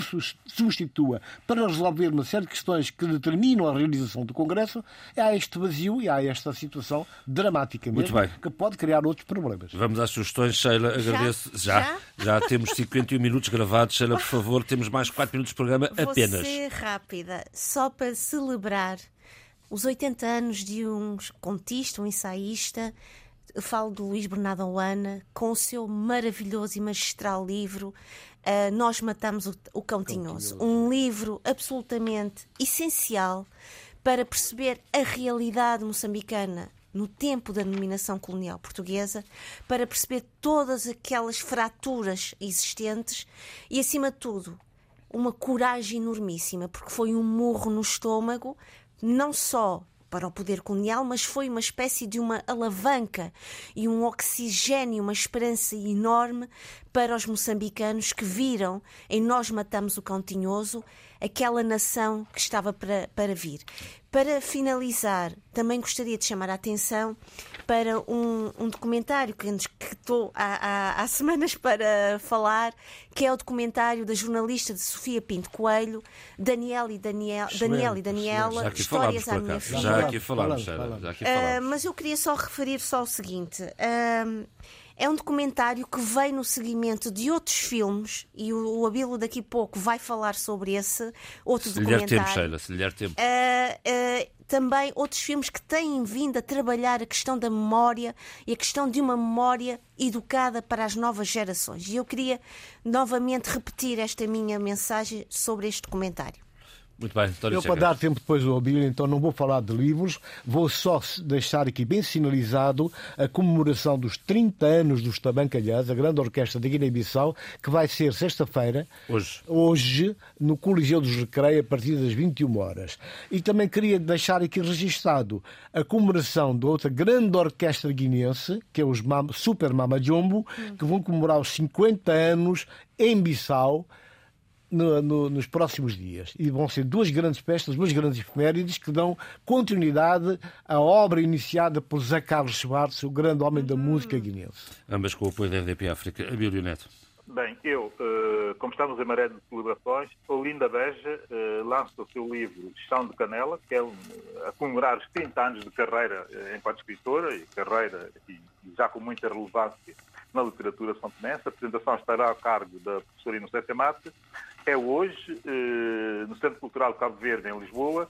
[0.46, 4.84] substitua para resolver uma série de questões que determinam a realização do Congresso,
[5.16, 8.16] há este vazio e há esta situação dramática mesmo.
[8.16, 9.72] Muito bem que pode criar outros problemas.
[9.72, 10.94] Vamos às sugestões, Sheila.
[10.94, 11.50] Agradeço.
[11.54, 11.82] Já?
[11.82, 13.96] Já, já temos 51 minutos gravados.
[13.96, 16.40] Sheila, por favor, temos mais 4 minutos de programa Vou apenas.
[16.40, 18.98] Vou ser rápida, só para celebrar
[19.70, 22.94] os 80 anos de um contista, um ensaísta.
[23.54, 27.94] Eu falo do Luís Bernardo Oana, com o seu maravilhoso e magistral livro
[28.44, 30.56] uh, Nós Matamos o, o Cão Tinhoso.
[30.62, 33.46] Um livro absolutamente essencial
[34.02, 39.24] para perceber a realidade moçambicana no tempo da dominação colonial portuguesa
[39.66, 43.26] para perceber todas aquelas fraturas existentes
[43.70, 44.58] e, acima de tudo,
[45.10, 48.56] uma coragem enormíssima, porque foi um morro no estômago,
[49.00, 53.32] não só para o poder colonial, mas foi uma espécie de uma alavanca
[53.76, 56.48] e um oxigênio, uma esperança enorme
[56.92, 60.82] para os moçambicanos que viram em Nós Matamos o Cão Tinhoso
[61.20, 63.60] aquela nação que estava para, para vir.
[64.10, 67.14] Para finalizar, também gostaria de chamar a atenção
[67.66, 69.46] para um, um documentário que,
[69.78, 72.72] que estou há, há, há, semanas para falar,
[73.14, 76.02] que é o documentário da jornalista de Sofia Pinto Coelho,
[76.38, 79.80] Daniel e, Daniel, Daniel e Daniela, Histórias à Minha Filha.
[79.80, 80.74] Já aqui falamos, já
[81.10, 81.58] aqui falamos.
[81.58, 83.62] Uh, mas eu queria só referir só o seguinte.
[83.62, 84.46] Uh,
[84.98, 89.38] é um documentário que vem no seguimento de outros filmes e o, o Abilo daqui
[89.38, 91.12] a pouco vai falar sobre esse
[91.44, 92.06] outro se documentário.
[92.06, 93.14] Lhe tempo, Sheila, se lhe der tempo.
[93.14, 98.14] Uh, uh, também outros filmes que têm vindo a trabalhar a questão da memória
[98.46, 101.86] e a questão de uma memória educada para as novas gerações.
[101.86, 102.40] E eu queria
[102.84, 106.47] novamente repetir esta minha mensagem sobre este documentário.
[106.98, 110.18] Muito bem, Eu, para dar tempo depois ao Abílio, então não vou falar de livros,
[110.44, 116.20] vou só deixar aqui bem sinalizado a comemoração dos 30 anos dos Tabancalhãs, a grande
[116.20, 119.40] orquestra de Guiné-Bissau, que vai ser sexta-feira, hoje.
[119.46, 122.98] hoje, no Coliseu dos Recreio, a partir das 21 horas.
[123.30, 125.40] E também queria deixar aqui registado
[125.72, 130.44] a comemoração de outra grande orquestra guineense, que é os Super Mama Jumbo,
[130.76, 132.66] que vão comemorar os 50 anos
[132.98, 133.86] em Bissau
[134.70, 136.34] no, no, nos próximos dias.
[136.38, 141.80] E vão ser duas grandes peças, duas grandes efemérides que dão continuidade à obra iniciada
[141.80, 144.70] por Zé Carlos Schwartz, o grande homem da música guinense.
[144.88, 146.28] Ambas com o apoio da RDP África.
[146.28, 146.88] Abílio Neto.
[147.30, 152.26] Bem, eu, eh, como estamos em maré de celebrações, Olinda Beja eh, lança o seu
[152.26, 153.80] livro Chão de Canela, que é
[154.46, 158.40] a comemorar os 30 anos de carreira eh, enquanto escritora, e carreira e
[158.74, 159.94] já com muita relevância
[160.32, 161.42] na literatura são tomense.
[161.44, 164.12] A apresentação estará a cargo da professora Inocência Mata
[164.70, 168.08] é hoje, eh, no Centro Cultural Cabo Verde, em Lisboa,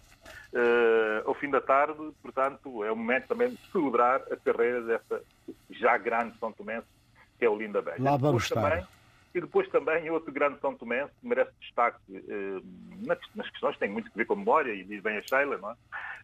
[0.53, 1.99] eh, ao fim da tarde.
[2.23, 5.23] Portanto, é o momento também de celebrar a carreira dessa
[5.71, 6.87] já grande São Tomense
[7.39, 7.97] que é o Linda Velha.
[8.01, 8.61] Lá vamos estar.
[8.61, 8.87] Também,
[9.35, 12.61] e depois também outro grande São Tomé que merece destaque eh,
[13.35, 15.59] nas questões que têm muito a ver com a memória, e diz bem a Sheila,
[15.59, 15.75] não é?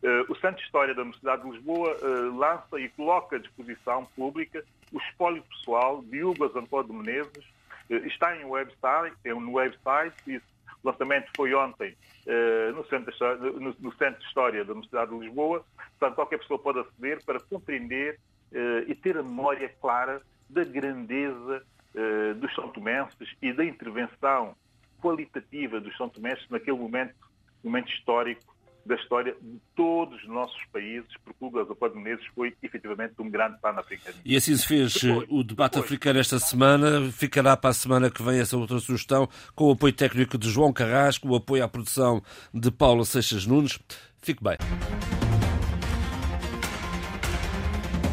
[0.02, 2.06] Eh, o Centro de História da Universidade de Lisboa eh,
[2.36, 7.53] lança e coloca à disposição pública o espólio pessoal de Hugo Antônio de Menezes.
[7.88, 10.42] Está em website, um website, e o
[10.82, 15.64] lançamento foi ontem eh, no, Centro de, no, no História da Universidade de Lisboa.
[15.98, 18.18] Portanto, qualquer pessoa pode aceder para compreender
[18.52, 21.62] eh, e ter a memória clara da grandeza
[21.94, 24.56] eh, dos São Tomenses e da intervenção
[25.02, 27.14] qualitativa dos São Tomenses naquele momento,
[27.62, 28.53] momento histórico
[28.86, 33.58] da história de todos os nossos países, porque o Leopoldo Menezes foi efetivamente um grande
[33.60, 34.20] pan-africanista.
[34.24, 37.10] E assim se fez depois, o debate depois, africano esta semana.
[37.12, 40.72] Ficará para a semana que vem essa outra sugestão, com o apoio técnico de João
[40.72, 42.22] Carrasco, o apoio à produção
[42.52, 43.78] de Paulo Seixas Nunes.
[44.20, 44.56] Fique bem.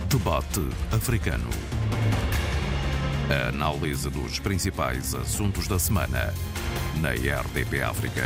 [0.09, 0.59] Debate
[0.93, 1.49] africano.
[3.29, 6.33] A análise dos principais assuntos da semana
[6.99, 8.23] na RDP África.